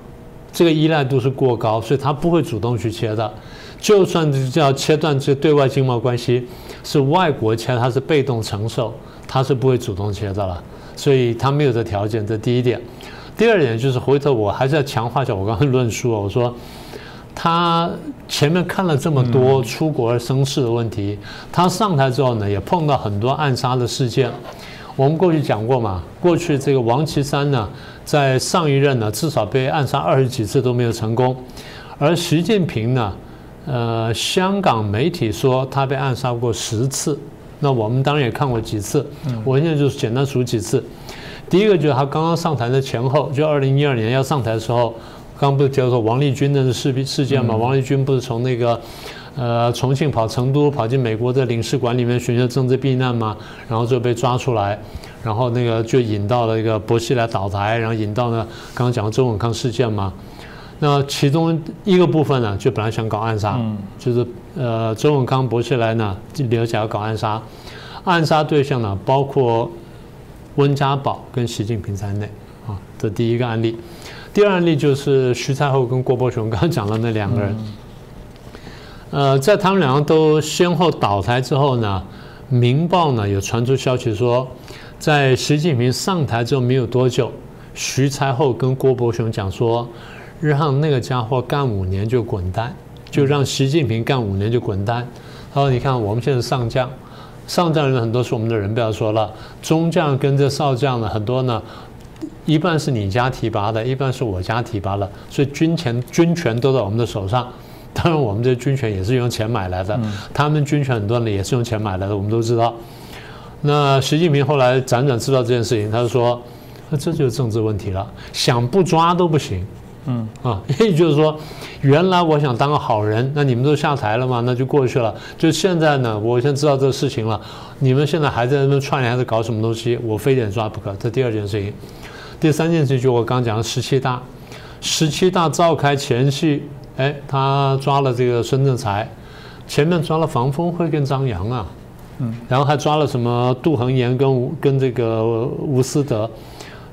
[0.53, 3.33] 这个依赖度是过高，所以他不会主动去切的。
[3.81, 6.47] 就算是要切断这对外经贸关系，
[6.85, 8.93] 是外国切，他是被动承受，
[9.27, 10.63] 他是不会主动切的了。
[10.97, 12.81] 所以他没有这条件，这第一点。
[13.37, 16.55] 第二点就是回头我还是要强化一下我刚刚论述，我说。
[17.33, 17.89] 他
[18.29, 21.17] 前面看了这么多出国而生事的问题，
[21.51, 24.31] 他上台之后呢，也碰到很多暗杀的事件。
[24.95, 27.67] 我们过去讲过嘛，过去这个王岐山呢，
[28.11, 31.37] 在上一任呢，至少被暗杀二十几次都没有成功。
[31.97, 33.13] 而习近平呢，
[33.67, 37.17] 呃，香港媒体说他被暗杀过十次，
[37.61, 39.07] 那我们当然也看过几次。
[39.45, 40.83] 我现在就是简单数几次。
[41.49, 44.93] 第一个就是他刚刚上台的前后，就二零一二年要上台的时候。
[45.39, 47.57] 刚不是叫做王立军的事事件嘛？
[47.57, 48.79] 王立军不是从那个，
[49.37, 53.35] 呃，重庆跑成都，跑进美国的领事馆里面寻求政治避难嘛？
[53.67, 54.79] 然后就被抓出来，
[55.23, 60.13] 然后那个就引到了一个薄熙来倒台，然后引到呢刚刚讲的周永康事件嘛。
[60.79, 63.61] 那其中一个部分呢，就本来想搞暗杀，
[63.99, 66.17] 就是呃周永康、薄熙来呢
[66.49, 67.43] 留下要搞暗杀，
[68.05, 69.71] 暗杀对象呢包括
[70.57, 72.29] 温家宝跟习近平在内
[72.67, 73.77] 啊，这第一个案例。
[74.33, 77.57] 第二案例就是徐才厚跟郭伯雄，刚刚讲的那两个人。
[79.11, 82.01] 呃，在他们两个都先后倒台之后呢，
[82.55, 84.47] 《明报》呢有传出消息说，
[85.01, 87.33] 在习近平上台之后没有多久，
[87.73, 89.89] 徐才厚跟郭伯雄讲说，
[90.41, 92.77] 让那个家伙干五年就滚蛋，
[93.11, 95.09] 就让习近平干五年就滚蛋。
[95.55, 96.91] 他说：“你看我们现在上将，
[97.47, 99.33] 上将人很多是我们的人，不要说了，
[99.63, 101.63] 中将跟这少将呢很多呢。”
[102.45, 107.49] 一半是你家提拔的，一半是我家提拔的，所以军权军权都在我们的手上。
[107.95, 109.99] 当然，我们这军权也是用钱买来的，
[110.35, 112.75] 他们军权很多呢也是用钱买来的，我们都知道。
[113.63, 116.41] 那习近平后来辗转知道这件事情，他就说
[116.89, 119.67] ：“那这就是政治问题了，想不抓都不行。”
[120.07, 121.37] 嗯啊， 也就是说，
[121.83, 125.15] 原来我想当个好人，那你们都下台了嘛，那就过去了。
[125.37, 127.39] 就现在呢，我先知道这个事情了，
[127.81, 129.99] 你们现在还在那边串联，还在搞什么东西？
[130.03, 130.95] 我非得抓不可。
[130.99, 131.73] 这第二件事情。
[132.41, 134.23] 第三件事情就我刚讲的十七大，
[134.81, 136.63] 十七大召开前夕，
[136.97, 139.07] 哎，他抓了这个孙政才，
[139.69, 141.67] 前面抓了房峰辉跟张扬啊，
[142.21, 146.31] 嗯，然后还抓了什么杜恒言跟跟这个吴思德，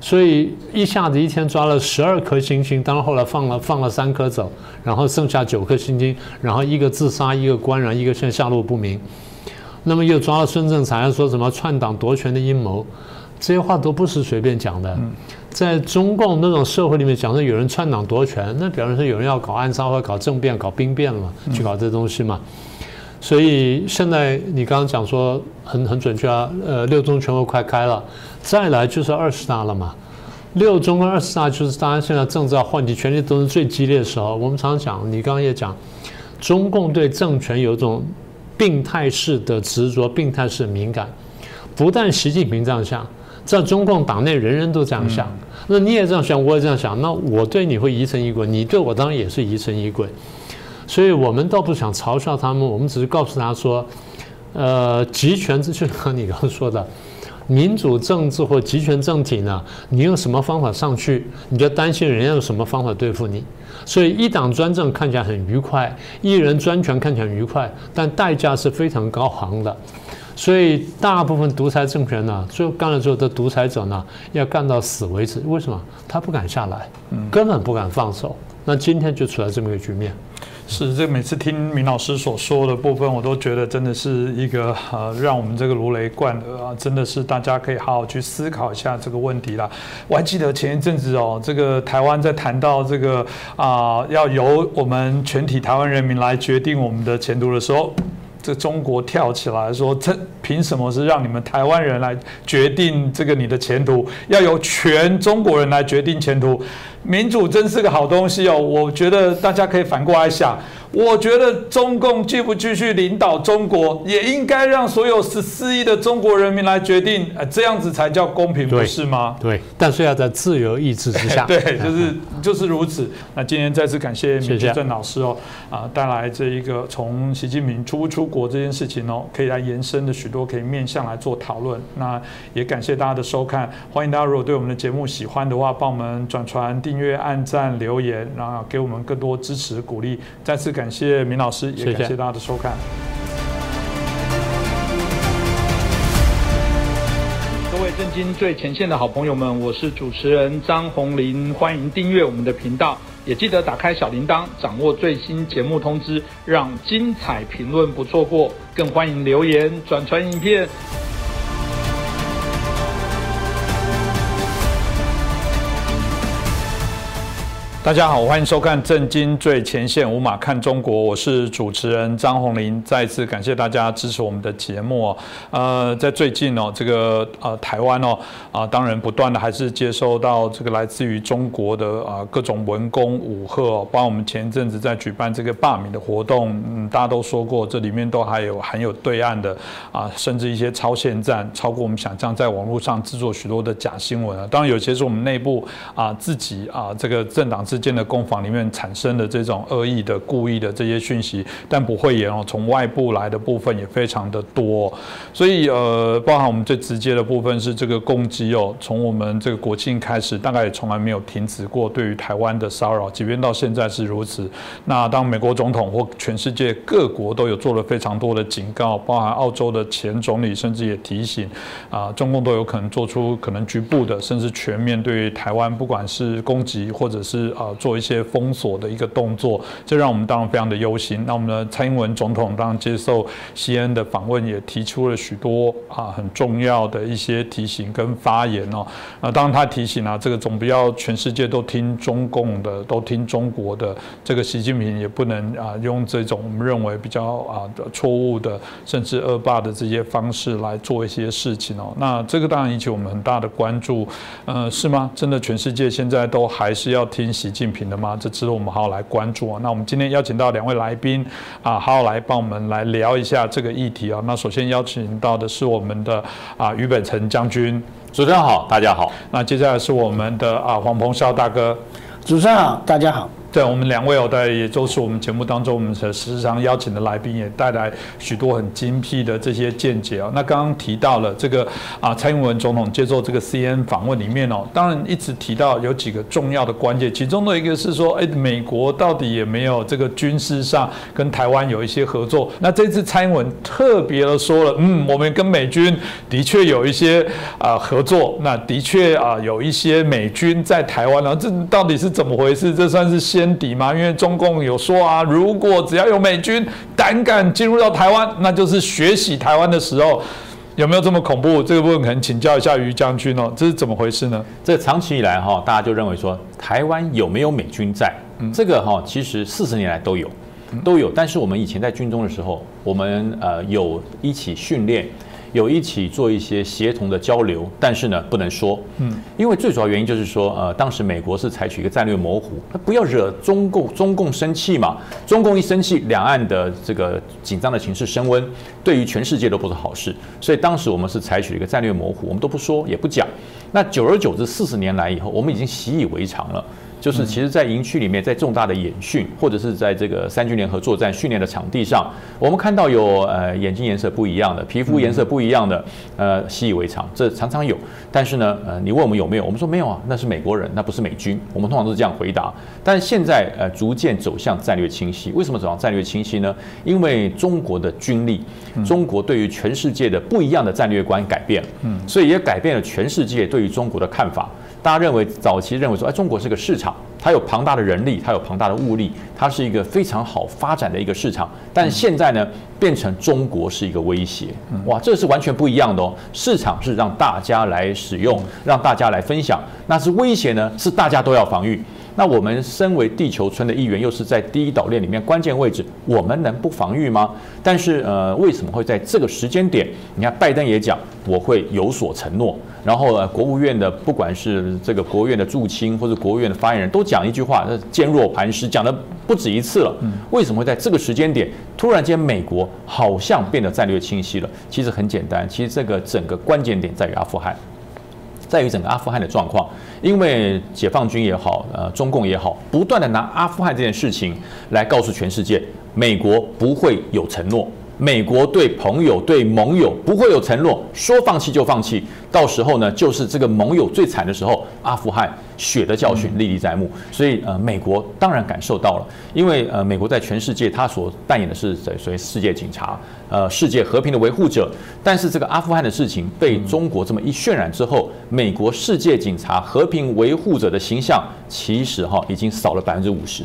[0.00, 4.50] 所以一下子一天抓了十二颗星星，当然后来放了放了三颗走，
[4.82, 8.98] 然后剩下九颗星星，然后一个自杀，一个官然，一个现在下落不明，
[9.84, 12.84] 那么又抓了孙政才，说什么篡党夺权的阴谋，
[13.38, 14.98] 这些话都不是随便讲的。
[15.50, 22.38] 在中共那种社会里面，讲说有人篡党夺权，那表示说有人要搞暗杀或者搞政变、搞兵变了嘛，去搞这东西嘛。
[23.20, 28.02] 所以现在你刚刚讲说很很准确啊，呃，六中全会快开了，
[28.40, 29.94] 再来就是二十大了嘛。
[30.54, 34.34] 六中跟二十大就是大家现在政治要换题，权力都是最激烈的时候。
[34.36, 35.76] 我们常常讲，你刚刚也讲，
[36.40, 38.02] 中共对政权有一种
[38.56, 41.08] 病态式的执着、病态式的敏感，
[41.76, 43.06] 不但习近平这样想。
[43.44, 45.26] 在中共党内，人人都这样想，
[45.68, 50.06] 那你也这样想，我也这样想，那我对你会疑神疑鬼，你对我当然也是疑神疑鬼，
[50.88, 53.86] 所以我们倒不想嘲笑他们，我们只是告诉他说，
[54.54, 56.84] 呃，集权就像你刚刚说的，
[57.46, 63.44] 民主政治或集权政体呢，你用什么方法上去，你就担心人家用什么方法对付你，
[63.84, 69.76] 所以一党专政看起来很愉快，一人专权看起来愉快，但代价是非常高昂的。
[70.34, 75.42] 所以大部分独裁政权呢，最后干了之后的独裁者呢，要干到死为止。
[75.46, 75.78] 为什么？
[76.06, 76.88] 他不敢下来，
[77.30, 78.34] 根本不敢放手。
[78.64, 80.14] 那今天就出来这么一个局面。
[80.70, 89.68] 是，这每次听明老师所说的部分，我都觉得真的是一个呃，让我们这个如雷贯耳啊，真的是大家可以好好去思考一下这个问题啦。
[90.06, 93.26] 我还记得前一阵子哦，这个台湾在谈到这个
[93.56, 97.94] 啊，要由我们全体台湾人民来决定我们的前途的时候。
[98.40, 104.08] 这中国跳起来说：“这凭什么是让你们台湾人来决定这个你的前途？
[104.28, 106.58] 要由全中国人来决定前途？
[107.02, 108.58] 民主真是个好东西哦！
[108.58, 110.58] 我觉得大家可以反过来想。”
[110.90, 119.36] 我觉得中共继不继续领导中国，也应该让所有十四亿的中国人民来决定，呃，这样子才叫公平，不是吗？
[119.38, 121.44] 对，但是要在自由意志之下。
[121.46, 123.06] 对，就是就是如此。
[123.34, 125.36] 那今天再次感谢米志正老师哦，
[125.68, 130.38] 啊，带来这一个从习近平出不出国这件事情哦，可以来延伸的许多。
[130.38, 131.80] 多可以面向来做讨论。
[131.96, 132.20] 那
[132.54, 140.18] 也感谢大家的收看，欢迎大家如果对我们的节目喜欢的话，帮我们转传、订阅、按赞、留言，然后给我们更多支持鼓励。
[140.42, 142.72] 再次感谢明老师，也感谢大家的收看。
[147.70, 152.96] 各位震惊最前线的好朋友们，我是主持人张宏林，欢迎订阅我们的频道，
[153.26, 158.50] 也记得打开小铃铛，掌握最新节目通知，让精彩评论不错过。
[158.74, 160.66] 更欢迎留言、转传影片。
[167.84, 172.82] 大家好，欢迎收看《震惊最前线》，无马看中国，我是主持人张宏林。
[172.82, 175.16] 再次感谢大家支持我们的节目。
[175.50, 178.18] 呃，在最近哦，这个呃台湾哦
[178.52, 189.56] 啊，当然不断的还是接收到这个来自于中国的啊各种文攻武吓，包括我们前一阵子在举办这个罢免的活动，嗯，大家都说过，这里面都还有含有对岸的
[189.92, 194.46] 啊，甚至一些超限战，超过我们想象，在网络上制作许多的假新闻啊。
[194.50, 204.90] 当然有些是我们内部啊自己啊这个政党之间的攻防里面产生的这种恶意的、故意的这些讯息，但不会言哦，从外部来的部分也非常的多，
[205.34, 214.50] 所以呃，包含我们最直接的部分是这个攻击哦，从我们这个国庆开始，大概也从来没有停止过对于台湾的骚扰，即便到现在是如此。
[214.86, 221.46] 那当美国总统或全世界各国都有做了非常多的警告，包含澳洲的前总理甚至也提醒
[221.90, 227.74] 啊，中共都有可能做出可能局部的甚至全面对于台湾，不管是攻击或者是啊。
[227.78, 231.24] 做一些封锁的一个动作，这让我们当然非常的忧心。
[231.26, 238.86] 那我们的蔡英文总统当然接受 C N 的访问，也提出了许多啊很重要的一些提醒跟发言哦。
[239.20, 243.94] 啊当然他提醒啊，这个总不要全世界都听中共的，都听中国的。
[244.24, 251.92] 这个习近平也不能啊用这种我们认为比较啊错误的，甚至恶霸的这些方式来做一些事情哦。
[251.96, 254.06] 那这个当然引起我们很大的关注。
[254.44, 255.10] 呃，是吗？
[255.14, 257.68] 真的全世界现在都还是要听习近？
[257.68, 258.16] 平的吗？
[258.18, 259.60] 这值得我们好好来关注啊。
[259.62, 261.24] 那我们今天邀请到两位来宾
[261.62, 264.20] 啊，好好来帮我们来聊一下这个议题啊。
[264.24, 266.22] 那首先邀请到的是我们的
[266.56, 267.82] 啊于本成将军，
[268.12, 269.12] 主持人好，大家好。
[269.30, 271.76] 那接下来是我们的啊黄鹏霄大哥，
[272.24, 273.28] 主持人好，大家好。
[273.50, 280.30] 对我们两位哦，对，也都是我们节目当中我们时常邀请的来宾，也带来许多很精辟的这些见解哦。
[280.34, 281.66] 那刚刚提到了这个
[281.98, 292.50] 啊，蔡英文总统接受这个 C N 访问里面哦，当然一直提到有几个重要的关键，其中的一个是说，哎，美国到底也没有这个军事上跟台湾有一些合作。
[292.60, 295.96] 那这次蔡英文特别的说了，嗯，我们跟美军
[296.28, 297.26] 的确有一些
[297.58, 302.74] 啊合作，那的确啊有一些美军在台湾呢，这到底是怎么回事？
[302.74, 303.94] 这算是新先底嘛？
[303.94, 310.20] 因为中共有说啊，如果只要有美军胆敢进入到台湾，那就是学习台湾的时候，
[310.74, 311.62] 有没有这么恐怖？
[311.62, 314.44] 这个部分可能请教一下于将军哦，这是怎么回事呢？
[314.64, 318.12] 这长期以来哈，大家就认为说台湾有没有美军在？
[318.52, 320.28] 这个哈，其实四十年来都有，
[320.82, 321.12] 都有。
[321.14, 325.06] 但是我们以前在军中的时候，我们呃有一起训练。
[325.52, 338.44] 有一起做一些协同的交流，但是呢，不能说，嗯，因为最主要原因就是说，呃，当时美国是采取一个战略模糊，他不要惹中共，中共生气嘛，中共一生气，两岸的这个紧张的情势升温，
[338.84, 343.26] 对于全世界都不是好事，所以当时我们是采取一个战略模糊，我们都不说，也不讲，
[343.72, 346.64] 那久而久之，四十年来以后，我们已经习以为常了。
[347.00, 355.84] 就是其实，在营区里面，在重大的演训，或者是在这个三军联合作战训练的场地上，我们看到有呃眼睛颜色不一样的，皮肤颜色不一样的，
[356.16, 357.76] 呃习以为常，这常常有。
[358.10, 359.44] 但是呢，呃，你问我们有没有？
[359.44, 361.40] 我们说没有啊，那是美国人，那不是美军。
[361.52, 362.52] 我们通常都是这样回答。
[362.82, 365.30] 但是现在呃逐渐走向战略清晰。
[365.32, 366.54] 为什么走向战略清晰呢？
[366.84, 368.42] 因为中国的军力，
[368.84, 374.50] 中国对于全世界的不一样的战略观改变，嗯，所以也改变了全世界对于中国的看法。
[374.88, 381.46] 大家认为早期认为说，哎，中国是个市场，它有庞大的人力，它有庞大的物力，它是一个非常好发展的一个市场。
[381.74, 382.48] 但现在呢，
[382.80, 384.46] 变成中国是一个威胁，
[384.86, 386.14] 哇，这是完全不一样的哦。
[386.32, 391.84] 市场是让大家来使用，让大家来分享，那是威胁呢，是大家都要防御。
[392.18, 397.30] 那我们身为地球村的一员，又是在第一岛链里面关键位置，我们能不防御吗？
[397.62, 399.86] 但是，呃，为什么会在这个时间点？
[400.16, 400.98] 你看，拜登也讲
[401.28, 408.92] 我会有所承诺，然后呢，国务院的不管是这个国务院的驻青或者国务院的发言人都讲一句话，坚若磐石，讲的
[409.24, 409.94] 不止一次了。
[410.32, 414.50] 为什么会在这个时间点突然间美国好像变得战略清晰了？
[414.68, 417.54] 其实很简单，其实这个整个关键点在于阿富汗。
[418.48, 419.68] 在于整个阿富汗的状况，
[420.02, 424.34] 因为解放军也好，呃，中共也好，不断的拿阿富汗这件事情
[424.70, 425.62] 来告诉全世界，
[425.94, 427.68] 美国不会有承诺，
[427.98, 432.02] 美国对朋友、对盟友不会有承诺，说放弃就放弃。
[432.30, 436.90] 到时候呢，就是这个盟友最惨的时候，阿富汗血的教训历历在目。
[437.10, 443.00] 所以呃，美国当然感受到了，因为呃，美国在全世界它所扮演的是所谓世界警察，
[443.30, 444.70] 呃，世界和平的维护者。
[445.02, 453.44] 但是这个阿富汗的事情被中国这么一渲染之后，美国世界警察、和平维护者的形象其实哈已经少了百分之五十。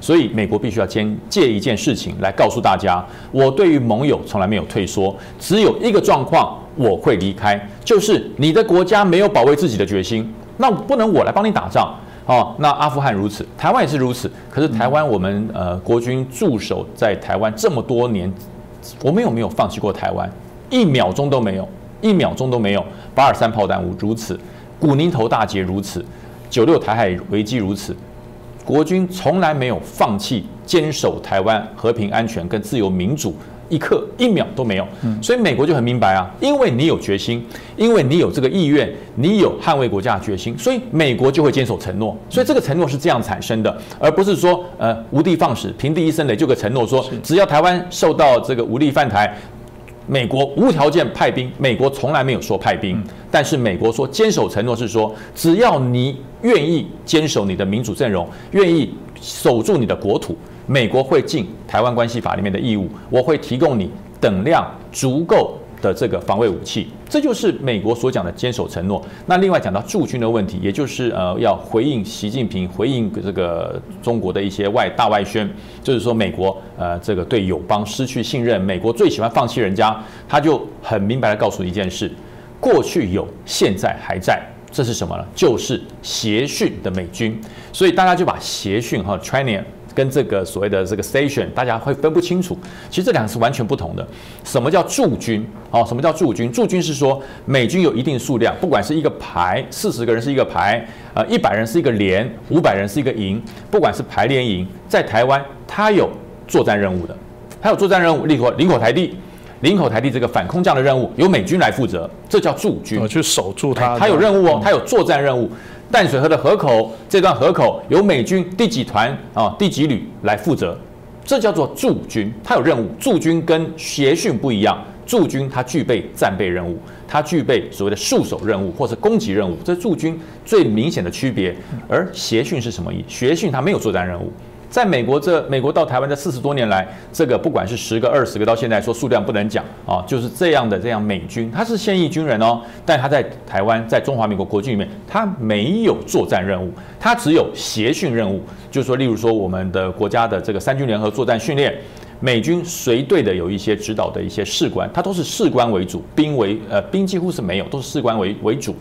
[0.00, 6.58] 所以美国必须要先借一件事情来告诉大家，我对于盟友从来没有退缩，只有一个状况。
[6.76, 11.94] 我会离开，就是你的国家没有保卫自己的决心，那不能我来帮你打仗
[12.26, 12.54] 哦。
[12.58, 14.30] 那阿富汗如此，台湾也是如此。
[14.50, 18.32] 可是台湾我们呃国军驻守在台湾这么多年，
[19.02, 20.30] 我们有没有放弃过台湾？
[20.70, 21.68] 一秒钟都没有，
[22.00, 22.84] 一秒钟都没有。
[23.14, 24.38] 八二三炮弹如此，
[24.80, 26.04] 古宁头大捷如此，
[26.50, 27.94] 九六台海危机如此，
[28.64, 33.36] 国军从来没有放弃坚守台湾和平安全跟自由民主。
[33.74, 34.86] 一刻一秒都没有，
[35.20, 37.44] 所以美国就很明白啊，因为你有决心，
[37.76, 42.16] 因为你有这个意愿，你有捍卫国家的决心，所以美国就会坚守承诺。
[42.30, 49.36] 所以这个承诺是这样产生的，而不是说呃无的放矢，平地一声雷就个承诺说，只要台湾受到这个武力犯台，
[50.06, 51.50] 美国无条件派兵。
[51.58, 60.36] 美国从来没有说派兵，但是美国说坚守承诺是说，只要你愿意坚守你的民主阵容，愿意守住你的国土。
[60.66, 63.90] 美国会尽台湾关系法里面的义务，我会提供你
[64.20, 69.04] 等量足够的这个防卫武器，这就是美国所讲的坚守承诺。
[69.26, 75.46] 那另外讲到驻军的问题，也就是呃要回应习近平回应这个中国的一些外大外宣，
[75.82, 79.94] 就是说美国呃这个对友邦失去信任，美国最喜欢放弃人家，
[80.26, 82.10] 他就很明白的告诉一件事：
[82.58, 84.42] 过去有，现在还在。
[84.72, 85.24] 这是什么呢？
[85.36, 87.38] 就是协训的美军。
[87.72, 89.62] 所以大家就把协训和 training。
[89.94, 92.58] 跟这个所谓的这个 station，大家会分不清楚。
[92.90, 94.06] 其实这两个是完全不同的。
[94.42, 95.46] 什么叫驻军？
[95.70, 96.50] 哦，什么叫驻军？
[96.50, 100.84] 驻军是说美军有一定数量，不管是一个排，四十个人是一个排，
[101.14, 103.40] 呃，一百人是一个连，五百人是一个营，
[103.70, 106.10] 不管是排连营，在台湾它有
[106.46, 107.16] 作战任务的，
[107.62, 109.16] 它有作战任务，例如林口台地，
[109.60, 113.00] 林口台地这个反空降的任务由美军来负责，这叫驻军。
[113.00, 115.50] 我去守住它，它有任务哦，它有作战任务。
[115.94, 120.76] 淡水河的河口，这段河口由美军第几团啊、第几旅来负责，
[121.24, 122.88] 这叫做驻军，它有任务。
[122.98, 124.76] 驻军跟协训不一样，
[125.06, 126.76] 驻军它具备战备任务，
[127.06, 131.54] 它具备所谓的戍守任务或者攻击任务，这是驻军最明显的区别。
[131.88, 133.04] 而协训是什么意？
[133.06, 134.32] 协训它没有作战任务。
[134.74, 151.72] 在美国，这美国到台湾这四十多年来，这个不管是十个、二十个，到现在说数量不能讲啊，就是这样的这样美军，他是现役军人哦，但他在台湾，在中华民国国军里面，他没有作战任务，他只有协训任务，就是说，例如说我们的国家的这个三军联合作战训练，
[152.18, 158.74] 美军随队的有一些指导的一些士官，他都是士官为主，兵为呃兵几乎是没有，都是士官为为主，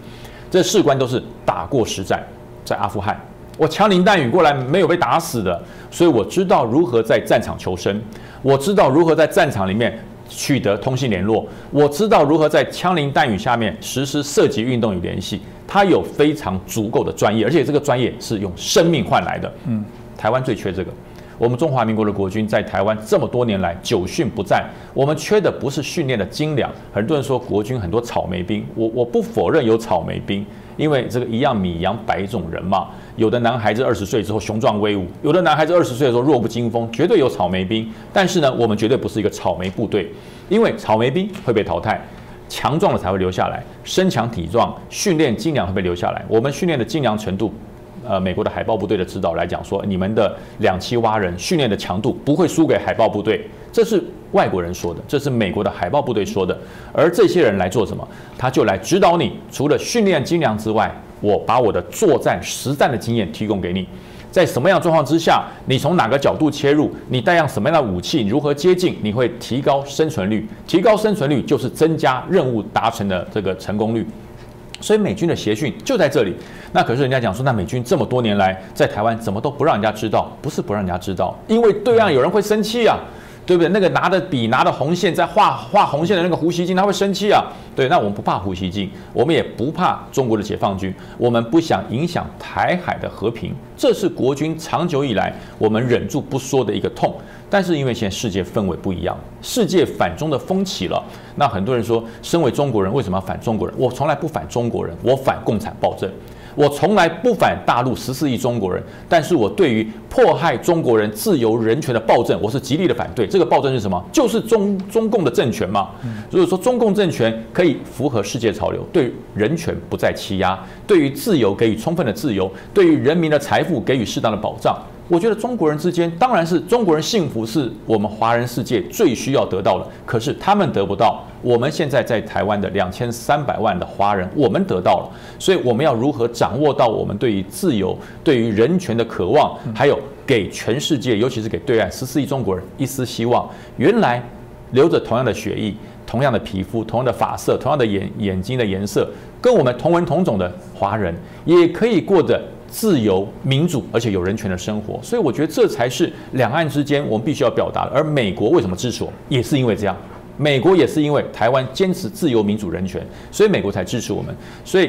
[0.49, 2.23] 这士官都是打过实战，
[2.65, 3.15] 在阿富汗。
[3.57, 8.01] 我枪林弹雨过来没有被打死的，所以我知道如何在战场求生，
[8.41, 9.97] 我知道如何在战场里面
[10.27, 15.41] 取得通信联络，我知道如何在枪林弹雨下面实施射击运动与联系。
[15.67, 19.51] 他有非常足够的专业，而且这个专业是用生命换来的。
[19.65, 19.83] 嗯，
[20.17, 20.91] 台湾最缺这个。
[21.39, 26.69] 我们中华民国的国军在台湾这么多年来久训不战，我们缺的不是训练的精良。
[26.93, 30.45] 很多人说国军很多草莓兵，我我不否认有草莓兵，
[30.77, 32.89] 因为这个一样米养百种人嘛。
[33.15, 37.87] 有的男孩子二十岁之后雄壮威武，有的男孩子二十岁的时候弱不禁风，绝对有草莓兵。
[38.11, 40.11] 但是呢，我们绝对不是一个草莓部队，
[40.49, 42.01] 因为草莓兵会被淘汰，
[42.49, 46.25] 强壮的才会留下来，身强体壮、训练精良会被留下来。
[46.27, 47.53] 我们训练的精良程度，
[48.03, 56.57] 呃，美国的海豹部队的指导来讲说，你们的两栖蛙人训练的强度不会输给海豹部队，这是外国人说的，这是美国的海豹部队说的。
[56.91, 58.07] 而这些人来做什么？
[58.39, 60.91] 他就来指导你，除了训练精良之外。
[61.23, 63.87] 我把我的作战实战的经验提供给你，
[64.29, 70.45] 在什么样状况之下，你从哪个角度切入，你带上什么样的武器，如何接近，你会提高生存率。
[70.67, 74.05] 提高生存率就是增加任务达成的这个成功率。
[74.81, 76.35] 所以美军的协训就在这里。
[76.73, 80.29] 那可是人家讲说，那美军这么多年来在台湾怎么都不让人家知道？
[80.41, 82.99] 不是不让人家知道，因为对岸有人会生气啊。
[83.45, 83.69] 对不对？
[83.69, 87.43] 那个拿着笔拿着红线在画画红线的那个胡锡进，他会生气啊。
[87.75, 97.15] 对，那我们不怕胡锡进，我们也不怕中国的解放军，我们不想影响台海的和平，这是国军长久以来我们忍住不说的一个痛。
[97.49, 101.03] 但是因为现在世界氛围不一样，世界反中的风起了，
[101.35, 103.75] 那很多人说，身为中国人为什么要反中国人？
[103.77, 106.09] 我从来不反中国人，我反共产暴政。
[106.55, 113.25] 我从来不反大陆十四亿中国人，但是我对于迫害中国人自由人权的暴政，我是极力的反对。
[113.25, 114.03] 这个暴政是什么？
[114.11, 115.89] 就是中中共的政权嘛。
[116.29, 124.77] 如果说中共政权可以符合世界潮流，对人权不再欺压，对于自由给予充分的自由，对于人民的财富给予适当的保障。
[125.09, 129.85] 我觉得中国人之间当然是中国人幸福，是我们华人世界最需要得到的。
[130.05, 135.11] 可是他们得不到，我们现在在台湾的两千三百万的华人，我们得到了。
[135.37, 143.47] 所以我们要如何掌握到我们对于自由、对于人权的渴望，还有给全世界，尤其是给对岸十四亿中国人一丝希望？
[143.75, 144.23] 原来
[144.71, 145.73] 流着同样的血液、
[146.07, 149.05] 同样的皮肤、同样的发色、同样的眼眼睛的颜色，
[149.41, 152.41] 跟我们同文同种的华人，也可以过着。
[152.73, 157.91] 自由、民主，而且有人权的生活，所以我觉得这才是两岸之间我们必须要表达的。
[157.93, 159.95] 而美国为什么支持我，也是因为这样。
[160.37, 164.35] 美国也是因为台湾坚持自由、民主、人权，所以美国才支持我们。
[164.65, 164.85] 所以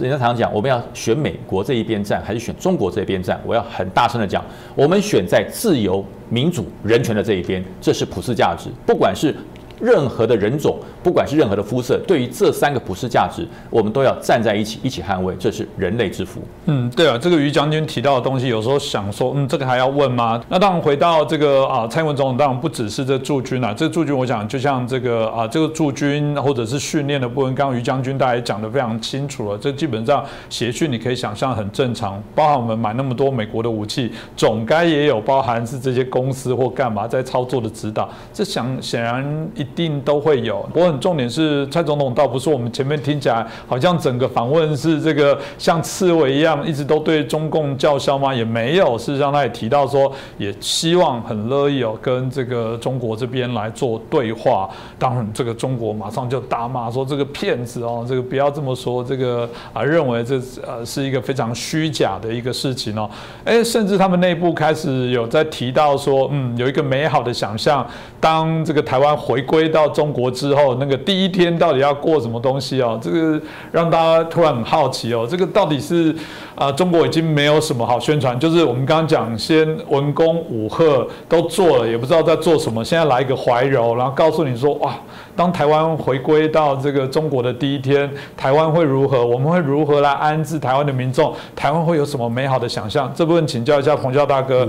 [0.00, 3.38] 人家常常讲，我们要选美国这一边站，还是选中国这一边站？
[3.44, 4.42] 我要很大声的讲，
[4.74, 9.34] 我们选在自由、民主、人权的这一边，这是普世价值，不管是。
[9.80, 16.40] 任何的人种，不管是任何的肤色，对于这三个普世价值，我们都要站在一起，一起捍卫，这是人类之福。
[16.66, 20.42] 嗯，对啊，这个于将军提到的东西，有时候想说，嗯，这个还要问吗？
[20.48, 29.58] 那当然，回到这个啊，蔡文总统当然不只是这驻军啊，这驻军，我想就像这个啊，这个驻军或者是训练的部分，刚刚于将军大家也讲得非常清楚了。
[29.58, 38.08] 这基本上协训，你可以想象很正常，包含我们买那么多美国的武器，总该也有包含是这些公司或干嘛在操作的指导。
[38.32, 39.67] 这想显然一。
[39.74, 48.32] 定都会有，不过很重点是蔡总统倒不是我们前面听起来好像整个访问是这个像刺猬一样，一直都对中共叫嚣吗？
[48.32, 54.68] 也没有，事实上他也提到说，也希望很乐意哦跟这个中国这边来做对话。
[54.98, 63.08] 当然，这个中国马上就大骂说这个骗子哦，这个不要这么说，这个啊认为这呃是一个非常虚假的一个事情哦。
[63.44, 67.86] 哎，甚至他们内部开始有在提到说，嗯，有一个美好的想象，
[68.18, 69.57] 当这个台湾回归。
[69.58, 72.96] 归到中国之后，那个第一天到底要过什么东西哦？
[73.02, 73.40] 这个
[73.72, 75.26] 让大家突然很好奇哦。
[75.28, 76.14] 这个到底是
[76.54, 82.84] 啊，中国已经没有什么好宣传，就是我们刚刚讲，先文公武赫都做了，也不知道在做什么。
[82.84, 84.94] 现在来一个怀柔，然后告诉你说，哇，
[85.34, 89.26] 当台湾回归到这个中国的第一天，台湾会如何？
[89.26, 91.34] 我们会如何来安置台湾的民众？
[91.56, 93.12] 台湾会有什么美好的想象？
[93.12, 94.68] 这部分请教一下彭教大哥，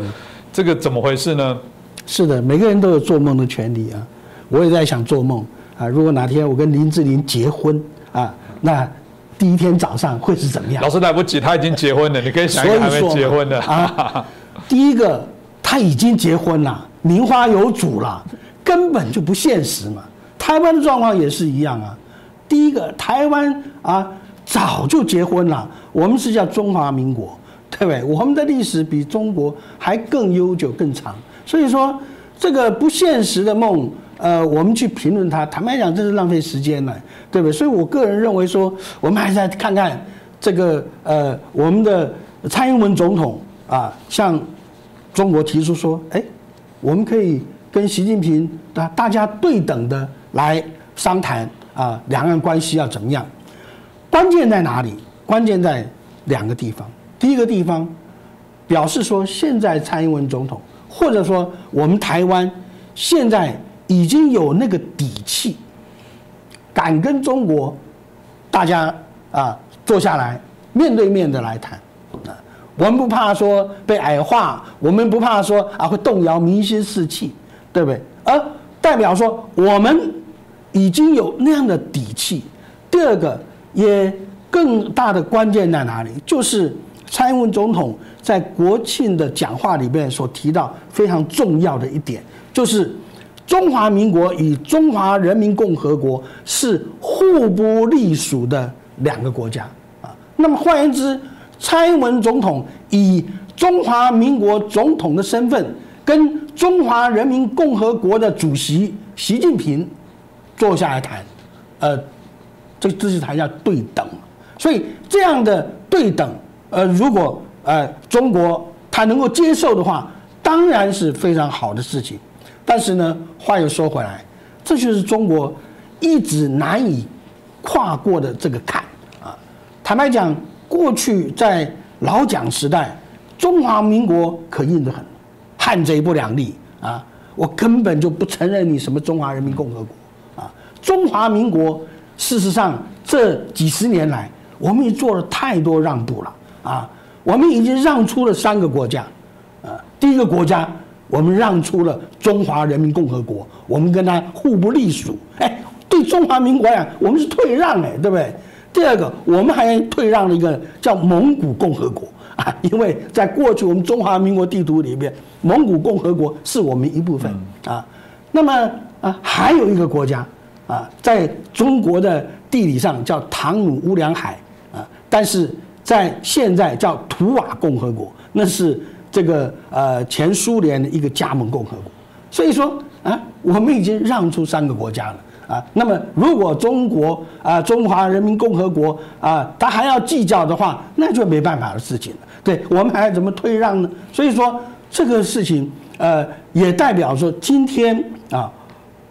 [0.51, 1.55] 这个怎么回事呢？
[2.07, 4.01] 是的，每个人都有做梦的权利啊。
[4.49, 5.45] 我也在想做梦
[5.77, 5.87] 啊！
[5.87, 7.81] 如果哪天我跟林志玲结婚
[8.11, 8.85] 啊，那
[9.37, 10.83] 第一天早上会是怎么样？
[10.83, 12.19] 老师来不及，他已经结婚了。
[12.19, 14.25] 你可以想一想，还没结婚的啊。
[14.67, 15.25] 第一个，
[15.61, 18.21] 他已经结婚了，名花有主了，
[18.63, 20.03] 根本就不现实嘛。
[20.37, 21.95] 台湾的状况也是一样啊。
[22.47, 24.11] 第一个，台湾啊
[24.43, 27.37] 早就结婚了，我们是叫中华民国，
[27.69, 28.03] 对不对？
[28.03, 31.15] 我们的历史比中国还更悠久、更长。
[31.45, 31.97] 所以说，
[32.37, 33.87] 这个不现实的梦。
[34.19, 36.93] 呃，我们去评论他，坦白讲，这是浪费时间了，
[37.31, 37.53] 对不对？
[37.53, 39.97] 所以我个人认为说，我们还是来看看
[40.41, 42.13] 这个呃，我们的
[42.49, 44.37] 蔡英文总统啊，向
[45.13, 46.21] 中国提出说，哎，
[46.81, 47.41] 我们可以
[47.71, 50.61] 跟习近平大大家对等的来
[50.97, 53.25] 商谈啊，两岸关系要怎么样？
[54.09, 54.95] 关键在哪里？
[55.25, 55.87] 关键在
[56.25, 56.85] 两个地方。
[57.17, 57.87] 第一个地方
[58.67, 60.59] 表示说，现在蔡英文总统
[60.89, 62.51] 或者说我们台湾
[62.93, 63.57] 现在。
[63.89, 65.57] 已经有那个底气，
[66.71, 67.75] 敢跟中国
[68.51, 68.93] 大家
[69.31, 70.39] 啊坐下来
[70.73, 71.73] 面对面的来谈
[72.27, 72.37] 啊，
[72.77, 77.33] 我们不怕说被矮化，我们不怕说啊会动摇民心士气，
[77.73, 77.99] 对不对？
[78.23, 78.39] 而
[78.79, 80.13] 代表说我们
[80.71, 82.43] 已经有那样的底气。
[82.91, 83.41] 第二个，
[83.73, 84.15] 也
[84.51, 86.11] 更大的关键在哪里？
[86.27, 86.71] 就是
[87.07, 92.23] 蔡英文总统在国庆的讲话里面所提到非常重要的一点，
[92.53, 92.95] 就是。
[93.49, 99.67] 中华民国与中华人民共和国是互不隶属的两个国家
[100.03, 100.15] 啊。
[100.35, 101.19] 那么换言之，
[101.57, 103.25] 蔡英文总统以
[103.55, 105.75] 中华民国总统的身份，
[106.05, 109.89] 跟中华人民共和国的主席习近平
[110.55, 111.25] 坐下来谈，
[111.79, 111.99] 呃，
[112.79, 114.07] 这这是谈叫对等。
[114.59, 116.31] 所以这样的对等，
[116.69, 120.07] 呃，如果呃中国他能够接受的话，
[120.43, 122.19] 当然是非常好的事情。
[122.69, 124.23] 但是呢，话又说回来，
[124.63, 125.51] 这就是中国
[125.99, 127.07] 一直难以
[127.63, 128.83] 跨过的这个坎
[129.19, 129.35] 啊。
[129.83, 130.35] 坦白讲，
[130.67, 132.95] 过去在老蒋时代，
[133.39, 135.03] 中华民国可硬得很，
[135.57, 137.03] 汉贼不两立啊，
[137.33, 140.53] 我根本就不承认你什么中华人民共和国啊。
[140.79, 141.81] 中华民国
[142.17, 146.87] 事实上这几十年来，我们也做了太多让步了啊，
[147.23, 149.01] 我们已经让出了三个国家，
[149.63, 150.69] 啊，第一个国家
[151.09, 158.33] 我们让出了中华人民共和国，我们跟他互不隶属，哎，对中华民国呀，我们是退让哎，对不对？
[158.71, 167.33] 第二个，我们还退让了一个叫蒙古共和国啊，因为在过去我们中华民国地图里面，蒙古共和国是我们一部分
[167.65, 167.83] 啊。
[168.31, 170.23] 那么啊，还有一个国家
[170.67, 174.37] 啊，在中国的地理上叫唐努乌梁海
[174.71, 175.49] 啊，但是
[175.83, 178.79] 在现在叫图瓦共和国，那是
[179.11, 181.91] 这个呃前苏联的一个加盟共和国。
[182.31, 185.17] 所以说啊，我们已经让出三个国家了。
[185.47, 192.19] 啊，那么如果中国啊，中华人民共和国啊，他还要计较的话，那就没办法的事情了。
[192.43, 193.89] 对我们还要怎么退让呢？
[194.13, 198.51] 所以说这个事情，呃，也代表说今天啊，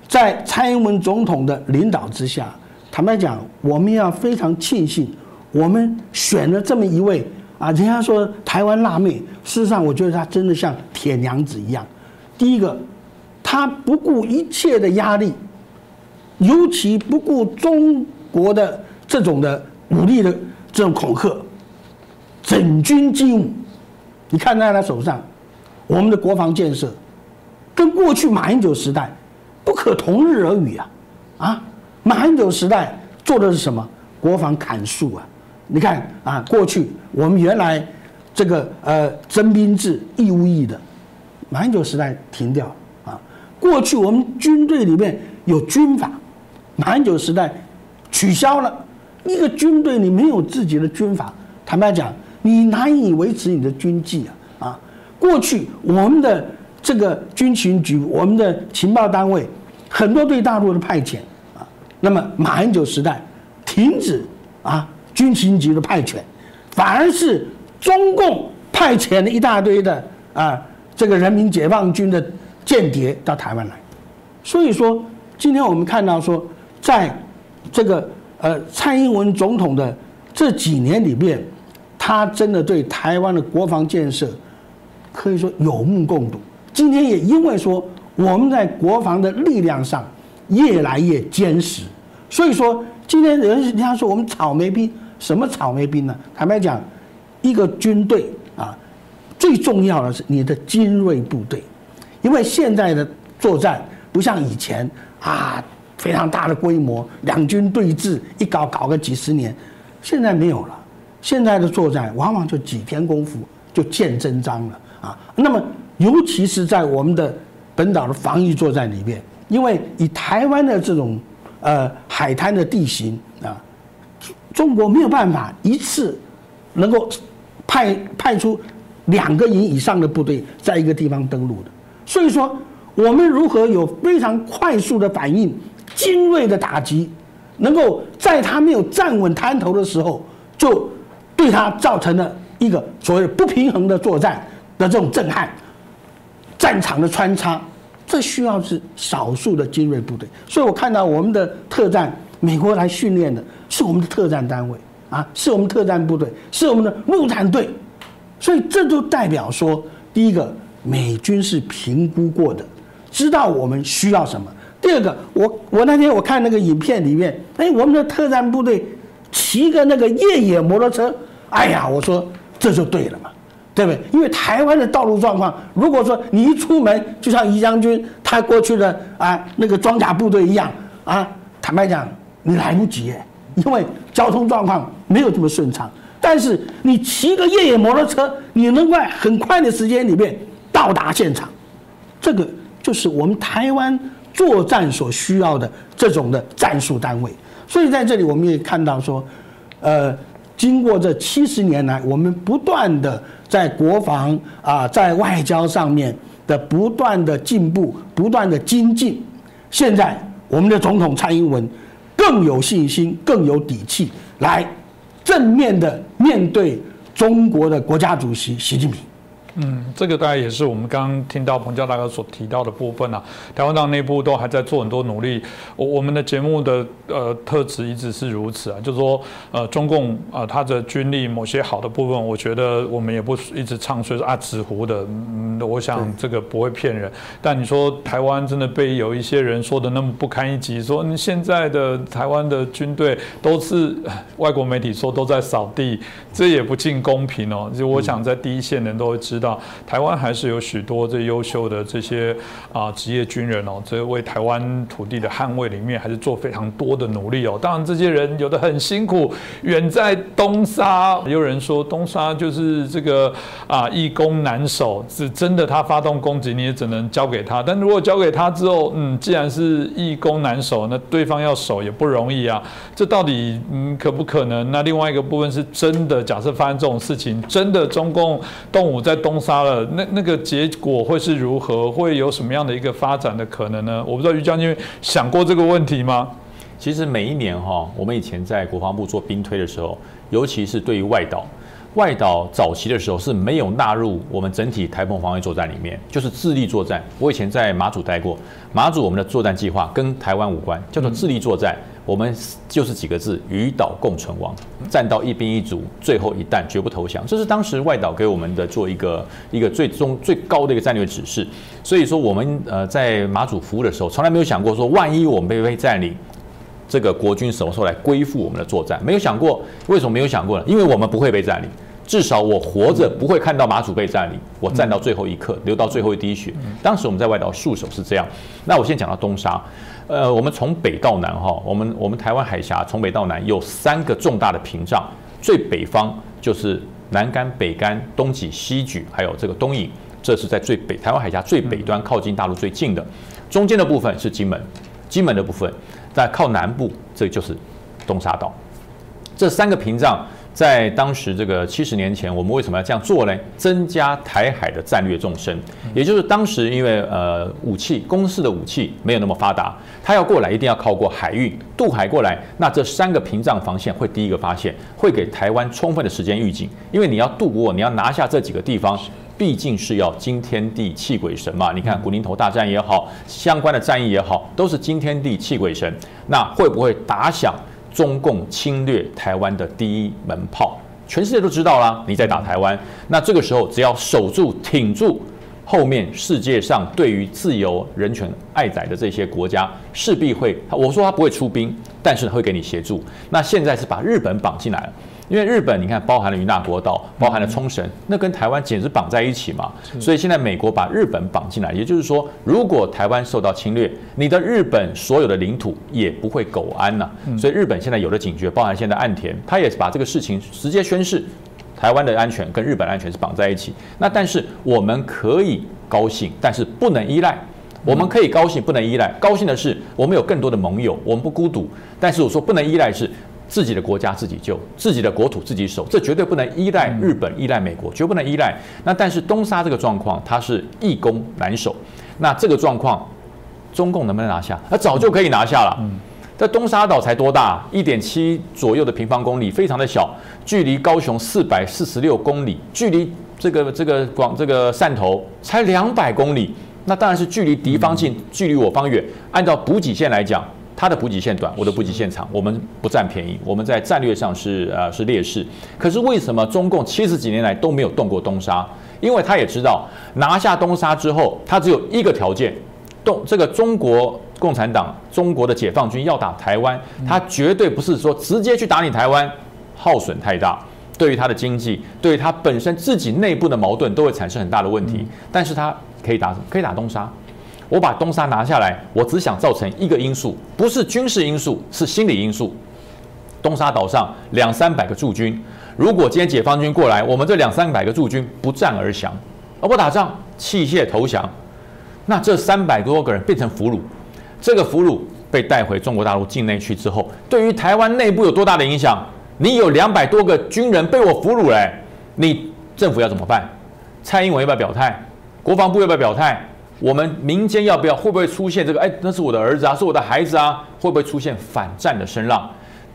[0.07, 2.47] 在蔡英文总统的领导之下，
[2.93, 5.13] 坦白讲，我们要非常庆幸，
[5.51, 7.27] 我们选了这么一位
[7.59, 11.85] 啊，人家说台湾辣妹，事实上我觉得她真的像铁娘子一样。
[12.37, 12.77] 第一个，
[13.43, 15.33] 她不顾一切的压力。
[16.39, 20.33] 尤其不顾中国的这种的武力的
[20.71, 21.37] 这种恐吓，
[22.41, 23.51] 整军经武，
[24.31, 25.21] 你看在她手上，
[25.89, 26.95] 我们的国防建设
[27.75, 29.13] 跟过去马英九时代
[29.65, 30.91] 不可同日而语啊！
[31.39, 31.63] 啊，
[32.05, 33.89] 马英九时代做的是什么？
[34.21, 35.27] 国防砍树啊！
[35.69, 37.87] 你看啊，过去我们原来
[38.35, 40.79] 这个呃征兵制义务役的，
[41.49, 43.19] 马英九时代停掉啊。
[43.61, 46.11] 过去我们军队里面有军法。
[46.77, 47.53] 马英九时代
[48.11, 48.73] 取消了
[49.25, 51.33] 一个军队，你没有自己的军法，
[51.67, 52.13] 坦白讲，
[52.43, 54.27] 你难以维持你的军纪
[54.61, 54.69] 啊！
[54.69, 54.81] 啊，
[55.19, 56.47] 过去我们的
[56.81, 59.45] 这个军情局，我们的情报单位
[59.89, 61.17] 很多对大陆的派遣
[61.59, 61.67] 啊，
[61.99, 63.21] 那么马英九时代
[63.67, 64.25] 停止
[64.63, 64.89] 啊
[65.19, 66.19] 军情局的派遣，
[66.71, 67.45] 反而是
[67.81, 70.63] 中共派遣了一大堆的啊
[70.95, 72.25] 这个人民解放军的
[72.65, 73.75] 间谍到台湾来，
[74.45, 75.05] 所以说
[75.37, 76.47] 今天我们看到说。
[76.81, 77.13] 在
[77.73, 78.09] 这个
[78.41, 79.95] 呃蔡英文总统的
[80.33, 81.43] 这几年里面，
[81.99, 84.31] 他真的对台湾的国防建设
[85.13, 86.39] 可以说有目共睹。
[86.73, 90.07] 今天也因为说我们在国防的力量上
[90.49, 91.83] 越来越坚实，
[92.31, 96.17] 所以说今天人家说我们草莓兵，什么草莓兵呢？
[96.35, 96.81] 坦白讲，
[97.43, 98.77] 一个军队啊，
[99.39, 101.63] 最重要的是你的精锐部队，
[102.23, 103.07] 因为现在的
[103.39, 104.91] 作战不像以前
[105.21, 105.63] 啊。
[105.99, 109.53] 非常大的规模，两军对峙，一搞搞个几十年，
[110.01, 110.79] 现在没有了。
[111.21, 113.41] 现在的作战往往就几天功夫
[113.75, 115.19] 就见真章了啊。
[115.35, 115.61] 那么，
[115.97, 117.35] 尤其是在我们的
[117.75, 121.19] 本岛的防御作战里面，因为以台湾的这种
[121.63, 123.19] 呃海滩的地形，
[124.59, 126.19] 中国没有办法一次
[126.73, 127.09] 能够
[127.65, 128.61] 派派出
[129.05, 131.71] 两个营以上的部队在一个地方登陆的。
[132.05, 132.59] 所以说，
[132.97, 135.57] 我们如何有非常快速的反应？
[135.95, 137.09] 精锐的打击，
[137.59, 140.91] 能够在他没有站稳滩头的时候，就
[141.37, 144.45] 对他造成了一个所谓不平衡的作战
[144.77, 145.49] 的这种震撼。
[146.59, 147.63] 战场的穿插，
[148.09, 150.29] 这需要是少数的精锐部队。
[150.49, 154.79] 所以我看到我们的特战，美国来训练的是我们的特战单位
[155.11, 157.69] 啊，是我们特战部队，是我们的陆战队。
[158.41, 159.83] 所以这就代表说，
[160.15, 162.65] 第一个，美军是评估过的，
[163.11, 164.47] 知道我们需要什么。
[164.81, 168.87] 第二个，我我那天我看那个影片里面，哎，我们的特战部队
[169.33, 171.13] 骑个那个越野摩托车，
[171.51, 172.25] 哎呀，我说
[172.61, 173.31] 这就对了嘛，
[173.75, 174.01] 对不对？
[174.13, 180.71] 因为台湾的道路状况，如果说你一出门，就像宜将军他过去的啊那个装甲部队一样
[181.03, 181.29] 啊，
[181.61, 182.09] 坦白讲，
[182.49, 183.13] 你来不及，
[183.57, 185.91] 因为交通状况没有这么顺畅。
[186.21, 190.37] 但是你骑个越野摩托车，你能在很快的时间里面
[190.73, 191.49] 到达现场，
[192.21, 192.49] 这个
[192.83, 193.99] 就是我们台湾。
[194.35, 197.33] 作战所需要的这种的战术单位，
[197.67, 199.25] 所以在这里我们也看到说，
[199.81, 200.17] 呃，
[200.57, 209.21] 经过这七十年来，我们不断的在国防啊，在外交上面的不断的进步，不断的精进。
[209.73, 211.69] 现在我们的总统蔡英文
[212.19, 214.11] 更有信心，更有底气
[214.41, 214.69] 来
[215.25, 216.79] 正面的面对
[217.15, 219.01] 中国的国家主席习近平。
[219.61, 223.21] 嗯，这个大概也是我们刚刚听到彭教大哥所提到的部分啊。
[223.57, 225.43] 台湾党内部都还在做很多努力。
[225.75, 235.05] 我我们的节目的呃特质一直是如此啊，就是说呃中共啊他的军力某些好的部分，我觉得我们也不一直唱衰说啊纸糊的。
[235.09, 237.11] 嗯，我想这个不会骗人。
[237.43, 243.97] 但你说台湾真的被有一些人说的那么不堪一击，说你现在的台湾的军队都是
[244.39, 245.99] 外国媒体说都在扫地，
[246.33, 247.69] 这也不尽公平哦。
[247.77, 249.48] 就我想在第一线人都会知道。
[249.87, 252.35] 台湾还是有许多这优秀的这些
[252.73, 257.57] 啊职业军人哦，这为台湾土地的捍卫里面还是做非常多的努力哦。
[257.61, 259.33] 当然，这些人有的很辛苦，
[259.63, 263.33] 远在东沙，也有人说东沙就是这个
[263.69, 265.69] 啊易攻难守，是真的。
[265.69, 267.63] 他发动攻击，你也只能交给他。
[267.63, 272.63] 但如果交给他之后，嗯，既然是易攻难守，那对方要守也不容易啊。
[272.97, 274.71] 这到底嗯可不可能？
[274.73, 278.41] 那另外一个部分是真的，假设发生这种事情，真的中共
[278.73, 279.39] 动武在封。
[279.49, 281.91] 杀了那那个结果会是如何？
[281.91, 284.05] 会有什么样的一个发展的可能呢？
[284.07, 286.29] 我不知道于将军想过这个问题吗？
[286.79, 289.97] 其实每一年哈，我们以前在国防部做兵推的时候，
[290.29, 291.47] 尤其是对于外岛，
[291.95, 297.03] 外岛早期的时候是没有纳入我们整体台澎防卫作战里面，就是自力作战。
[297.19, 298.39] 我以前在马祖待过，
[298.73, 301.77] 马祖我们的作战计划跟台湾无关，叫做自力作战。
[302.05, 302.35] 我们
[302.69, 304.55] 就是几个字：与岛共存亡，
[304.89, 307.23] 战到一兵一卒，最后一弹绝不投降。
[307.27, 311.47] 这是当时外岛给我们的做一个一个最终最高的一个战略指示。
[311.83, 316.17] 所以说，我们呃在马祖服务的时候，从来没有想过说，万一我们被被占领，
[316.89, 318.99] 这个国军什么时候来归附我们的作战？
[319.05, 319.63] 没有想过。
[319.87, 320.65] 为什么没有想过呢？
[320.67, 321.69] 因为我们不会被占领，
[322.07, 326.53] 至少我活着不会看到马祖被占领，我战到最后一刻，流到最后一滴血。
[326.83, 328.27] 当时我们在外岛戍守是这样。
[328.65, 329.63] 那我先讲到东沙。
[330.07, 335.07] 呃，我们从北到南哈，我们我们台湾海峡从北到南有三个重大的屏障，
[335.43, 336.81] 最北方就是
[337.11, 339.91] 南竿、北竿、东脊、西举，还有这个东引，
[340.23, 343.07] 这是在最北台湾海峡最北端，靠近大陆最近的。
[343.51, 344.59] 中间的部分是金门，
[345.11, 345.71] 金门的部分
[346.27, 347.57] 在靠南部，这就是
[348.07, 348.53] 东沙岛。
[349.37, 350.27] 这三个屏障。
[350.55, 353.33] 在当时这个七十年前，我们为什么要这样做呢？
[353.57, 355.57] 增加台海的战略纵深，
[355.95, 368.99] 也就是当时因为呃武器公司的武器没有那么发达，他要过来一定要靠过海运渡海过来，那这三个屏障防线会第一个发现，会给台湾充分的时间预警，因为你要渡过，你要拿下这几个地方，
[369.39, 371.73] 毕竟是要惊天地泣鬼神嘛。
[371.73, 375.95] 你看古宁头大战也好，相关的战役也好，都是惊天地泣鬼神，
[376.27, 377.55] 那会不会打响？
[377.91, 380.79] 中共侵略台湾的第一门炮，
[381.09, 382.05] 全世界都知道啦。
[382.07, 382.79] 你在打台湾，
[383.09, 385.21] 那这个时候只要守住、挺住，
[385.65, 393.03] 后面世界上对于自由、人权爱仔的这些国家，势必会，我说他不会出兵，但是会给你协助。
[393.31, 394.93] 那现在是把日本绑进来了。
[395.29, 399.71] 因为日本，你看包含了与那国岛，包含了冲绳，那跟台湾简直绑在一起嘛。
[400.01, 407.11] 所以现在美国把日本绑进来，也就是说，如果台湾受到侵略，你的日本所有的领土也不会苟安呐。
[407.39, 411.23] 所以日本现在有了警觉，包含现在岸田，他也是把这个事情直接宣示，
[411.77, 413.75] 台湾的安全跟日本安全是绑在一起。
[413.99, 417.39] 那但是我们可以高兴，但是不能依赖。
[417.85, 419.13] 我们可以高兴，不能依赖。
[419.21, 421.69] 高兴的是我们有更多的盟友，我们不孤独。
[422.01, 423.11] 但是我说不能依赖是。
[423.49, 428.55] 自己的国家自己救，自己的国土自己守，这绝对不能依赖日本、依赖美国，绝不能依赖。
[428.85, 431.75] 那但是东沙这个状况，它是易攻难守。
[432.19, 433.09] 那这个状况，
[433.73, 434.61] 中共能不能拿下？
[434.69, 435.79] 那早就可以拿下了。
[436.37, 437.61] 在东沙岛才多大？
[437.73, 440.15] 一点七左右的平方公里，非常的小。
[440.45, 446.55] 距离高雄四百四十六公里，距离这个这个广这个汕头才两百公里。
[446.85, 449.05] 那当然是距离敌方近，距离我方远。
[449.33, 450.45] 按照补给线来讲。
[450.81, 455.45] 它的补给线短，我的补给线长，我们不占便宜，我们在战略上是呃是劣势。
[455.77, 458.65] 可是为什么中共七十几年来都没有动过东沙？
[459.01, 462.55] 因为他也知道拿下东沙之后，他只有一个条件：
[463.03, 469.29] 动这个中国共产党、中国的解放军要打台湾，他绝对不是说直接去打你台湾，
[469.75, 470.65] 耗损太大，
[470.97, 475.05] 对于他的经济，对于他本身自己内部的矛盾都会产生很大的问题。
[475.33, 475.77] 但是他
[476.07, 477.13] 可以打可以打东沙。
[477.69, 482.55] 我把东沙拿下来，我只想造成一个因素，不是军事因素，是心理因素。
[483.41, 485.41] 东沙岛上两三百个驻军，
[485.77, 489.13] 如果今天解放军过来，我们这两三百个驻军不战而降，
[489.61, 491.29] 而不打仗，弃械投降，
[492.07, 493.79] 那这三百多个人变成俘虏，
[494.41, 494.99] 这个俘虏
[495.31, 499.07] 被带回中国大陆境内去之后，对于台湾内部有多大的影响？
[499.37, 501.71] 你有两百多个军人被我俘虏嘞，
[502.17, 503.49] 你政府要怎么办？
[504.03, 505.01] 蔡英文要不要表态？
[505.45, 506.45] 国防部要不要表态？
[506.81, 508.81] 我们民间要不要会不会出现这个？
[508.81, 512.49] 哎，那是我的儿子啊，是我的孩子啊，会不会出现反战的声浪，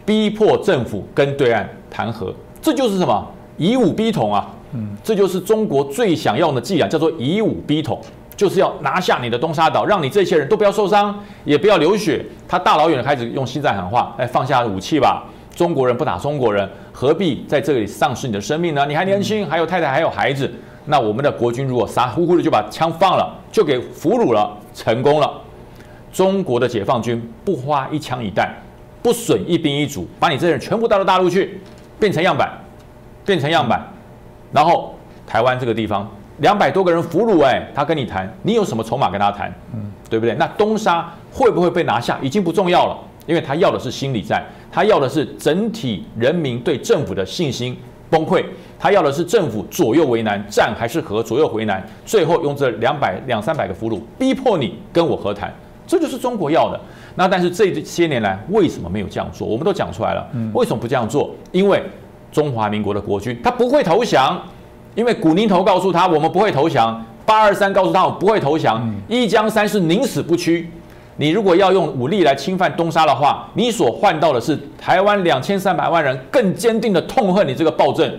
[0.05, 2.33] 逼迫政府跟对岸谈和？
[2.61, 3.27] 这就是什么
[3.57, 4.49] 以武逼统啊！
[4.71, 7.99] 嗯，这就是中国最想要的伎俩，叫做以武逼统，
[8.37, 11.13] 就是要拿下你的东沙岛，让你这些人都不要受伤，
[11.43, 12.25] 也不要流血。
[12.47, 18.85] 他大老远的开始用心在喊话，哎，放下武器吧，中国人不打中国人，何必在这里丧失你的生命呢？
[18.85, 20.49] 你还年轻，还有太太，还有孩子。
[20.85, 25.41] 那我们的国军如果傻乎乎的就把枪放了，就给俘虏了，成功了。
[26.11, 28.53] 中国的解放军不花一枪一弹，
[29.01, 31.59] 不损一兵一卒，把你这些人全部带到大陆去，
[31.99, 32.51] 变成样板，
[33.25, 33.81] 变成样板。
[34.51, 34.93] 然后
[35.25, 36.07] 台湾这个地方
[36.37, 39.51] 两百多个人俘虏，哎，他跟你谈，你有什么筹码跟他谈？
[39.73, 40.35] 嗯，对不对？
[40.35, 47.75] 那东沙会不会被拿下，已经不重要了，因为他要的是心理战，他要的是整体人民对政府的信心
[48.11, 48.45] 崩溃。
[48.83, 51.23] 他要的是政府左右为难，战还是和？
[51.23, 55.49] 左右为难，最后用这两百两三百个俘虏逼迫你跟我和谈，
[55.87, 56.77] 这就是中国要的。
[57.15, 59.47] 那但是这些年来为什么没有这样做？
[59.47, 61.33] 我们都讲出来了，为什么不这样做？
[61.53, 61.81] 因为
[62.29, 64.37] 中华民国的国军他不会投降，
[64.95, 70.69] 因为古宁头告诉他我们不会投降，八二三告诉他我们不会投降，一江山是宁死不屈。
[71.15, 78.13] 你如果要用武力来侵犯东沙的话，你所换到的是台湾两千三百万人更坚定的痛恨你这个暴政。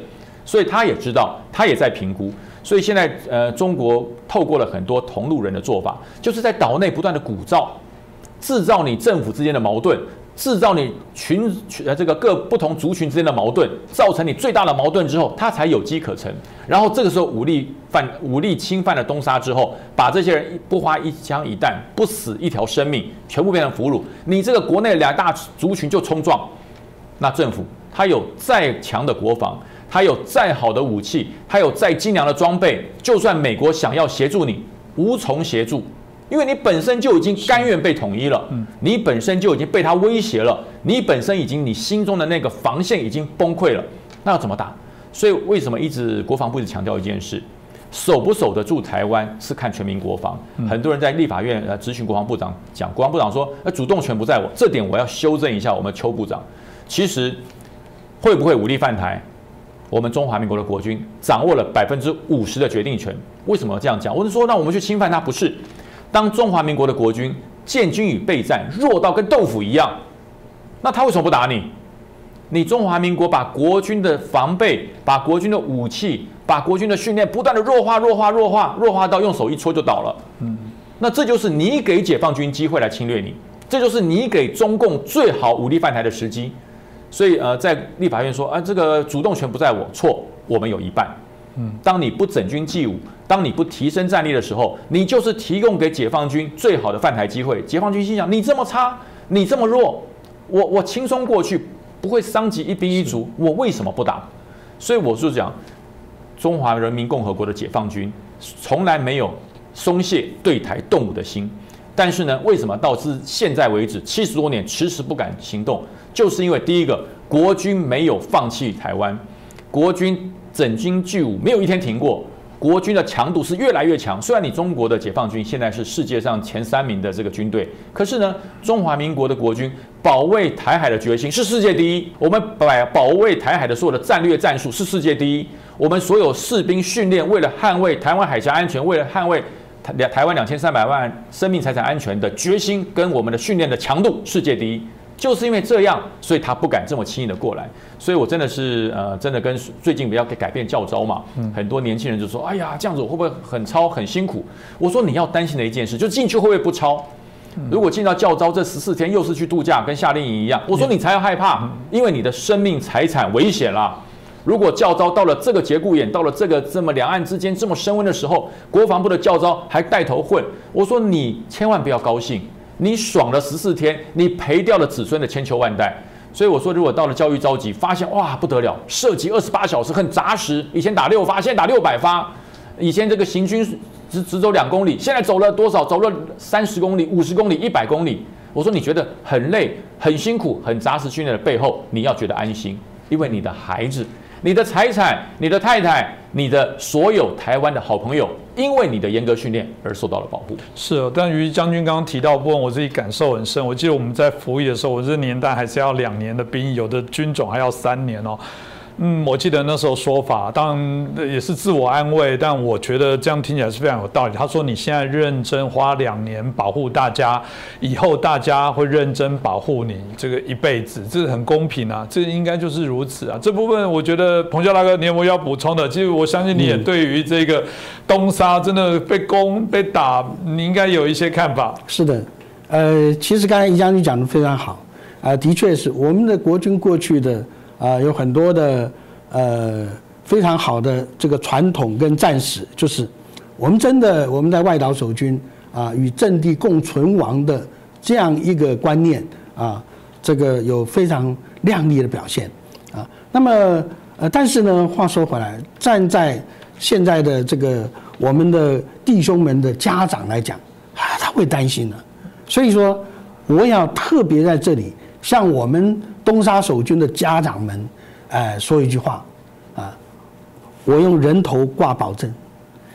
[0.44, 2.30] 所以他也知道，他也在评估。
[2.62, 7.66] 所以现在，呃，中国透过了很多同路人的做法，就是在岛内不断的鼓噪，
[8.40, 9.98] 制造你政府之间的矛盾，
[10.34, 16.32] 制造你群呃这个各不同族群之间的矛盾，造成你最大的矛盾之后，他才有机可乘。
[16.66, 26.48] 然后这个时候武力犯武力侵犯了东沙之后，把这些人不花一枪一弹，不死一条生命，全部变成俘虏，你这个国内两大族群就冲撞，
[27.18, 29.60] 那政府他有再强的国防。
[29.94, 34.60] 他有再好的武器，他有再精良的装备，就算美国想要协助你，
[34.96, 35.84] 无从协助，
[36.28, 38.44] 因为你本身就已经甘愿被统一了，
[38.80, 43.84] 你本身就已经被他威胁了，你本身已经你心中的那个防线已经崩溃了，
[44.24, 44.74] 那要怎么打？
[45.12, 47.40] 所以为什么一直国防部一直强调一件事，
[47.92, 50.36] 守不守得住台湾是看全民国防。
[50.68, 56.42] 很多人在立法院呃咨询国防部长，讲国防部长说，呃主动权不在我，这点我要修正一下我们邱部长。
[56.88, 57.32] 其实
[58.20, 59.22] 会不会武力犯台？
[59.90, 63.14] 我们中华民国的国军掌握了百分之五十的决定权。
[63.46, 64.14] 为什么这样讲？
[64.14, 65.54] 我是说，那我们去侵犯他不是？
[66.10, 69.90] 当中华民国的国军建军与备战弱到跟豆腐一样，
[70.80, 71.62] 那他为什么不打你？
[72.50, 80.16] 你中华民国把国军的防备、把国军的武器、把国军的训练不断的弱化、弱化、弱化、弱化到用手一戳就倒了。
[80.40, 80.56] 嗯，
[80.98, 83.34] 那这就是你给解放军机会来侵略你，
[83.68, 86.52] 这就是你给中共最好武力犯台的时机。
[87.14, 91.06] 所以，呃，在立法院说，啊，这个主动权不在我，错，我们有一半。
[91.54, 92.96] 嗯，当你不整军纪武，
[93.28, 97.62] 当你不提升战力的时候，你就是提供给解放军最好的犯台机会。
[97.62, 98.98] 解放军心想，你这么差，
[99.28, 100.02] 你这么弱，
[100.48, 101.64] 我我轻松过去，
[102.00, 104.28] 不会伤及一兵一卒，我为什么不打？
[104.80, 105.54] 所以我是讲，
[106.36, 109.32] 中华人民共和国的解放军从来没有
[109.72, 111.48] 松懈对台动武的心，
[111.94, 115.80] 但是呢，为什么到至现在为止七十多年迟迟不敢行动？
[116.14, 119.18] 就是因为第一个，国军没有放弃台湾，
[119.70, 122.24] 国军整军聚武没有一天停过，
[122.60, 124.22] 国军的强度是越来越强。
[124.22, 132.08] 虽然你中国的解放军现在是世界上前三名的这个军队，可是呢，中华民国的国军保卫台海的决心是世界第一。
[132.18, 135.46] 我们保保卫台海的所有的战略战术是世界第一。
[135.76, 139.42] 我们所有士兵训练为了捍卫台湾海峡安全，为了捍卫
[139.82, 144.80] 台台湾两千三百万生命财产安全的决心跟我们的训练的强度世界第一。
[145.24, 147.66] 就是因为这样，所以他不敢这么轻易的过来。
[147.98, 151.22] 所以我真的是呃，真的跟最近比较改变教招嘛，
[151.56, 154.44] 很多年轻人就说：“哎呀，这样子我会不会很超很辛苦？”
[154.78, 157.02] 我说：“你要担心的一件事，就进去会不会不超？
[157.70, 163.98] 如果进到教招这十四天又是去度假，跟夏令营一样，我说你才要害怕，因为你的生命财产危险了。
[164.44, 172.42] 如果教招到了这个节骨眼，到了这个这么两岸之间这么升温的时候，国防部的教招还带头混，我说你千万不要高兴。”
[172.78, 175.94] 你爽了十四天，你赔掉了子孙的千秋万代。
[176.32, 180.66] 所以我说，如果到了教育召集，发现哇不得了，射击二十八小时很扎实。
[180.72, 182.28] 以前打六发，现在打六百发。
[182.78, 183.64] 以前这个行军
[184.10, 185.84] 只只走两公里，现在走了多少？
[185.84, 188.26] 走了三十公里、五十公里、一百公里。
[188.52, 192.76] 我说你觉得很累、很辛苦、很扎实训练的背后，你要觉得安心，
[193.08, 194.04] 因为你的孩子。
[194.44, 200.54] 你的财产、你的太太、你的所有台湾的好朋友，因为你的严格训练而受到了保护。
[200.74, 203.64] 是啊，但于将军刚刚提到部分，我自己感受很深。
[203.64, 208.38] 我记得我们在服役的时候，我这年代还是要两年的兵役，有的军种还要三年哦。
[208.98, 214.34] 嗯，我记得那时候说法，当然也是自我安慰，但我觉得这样听起来是非常有道理。
[214.36, 217.42] 他说：“你现在认真花两年保护大家，
[217.80, 225.88] 以后大家会认真保护你这个一辈子，这是很公平啊，这应该就是如此啊。”这部分我觉得彭教大哥，你有没有要补充的？
[225.88, 227.64] 其实我相信你也对于这个
[228.06, 231.74] 东沙真的被攻被打，你应该有一些看法。
[231.88, 232.22] 是的，
[232.68, 234.80] 呃，其实刚才宜将军讲的非常好
[235.20, 237.44] 啊，的确是我们的国军过去的。
[237.78, 238.92] 啊，有很多的
[239.30, 239.86] 呃
[240.24, 243.06] 非常好的这个传统跟战史，就是
[243.56, 245.38] 我们真的我们在外岛守军
[245.72, 247.66] 啊与阵地共存亡的
[248.00, 249.82] 这样一个观念啊，
[250.22, 252.50] 这个有非常亮丽的表现
[252.92, 253.06] 啊。
[253.32, 253.84] 那么
[254.16, 256.40] 呃，但是呢，话说回来，站在
[256.78, 260.56] 现在的这个我们的弟兄们的家长来讲
[260.94, 261.96] 啊，他会担心的。
[262.48, 263.04] 所以说，
[263.46, 266.00] 我要特别在这里向我们。
[266.24, 267.88] 东沙守军的家长们，
[268.30, 269.22] 哎，说一句话，
[269.76, 269.94] 啊，
[270.86, 272.32] 我用人头挂保证，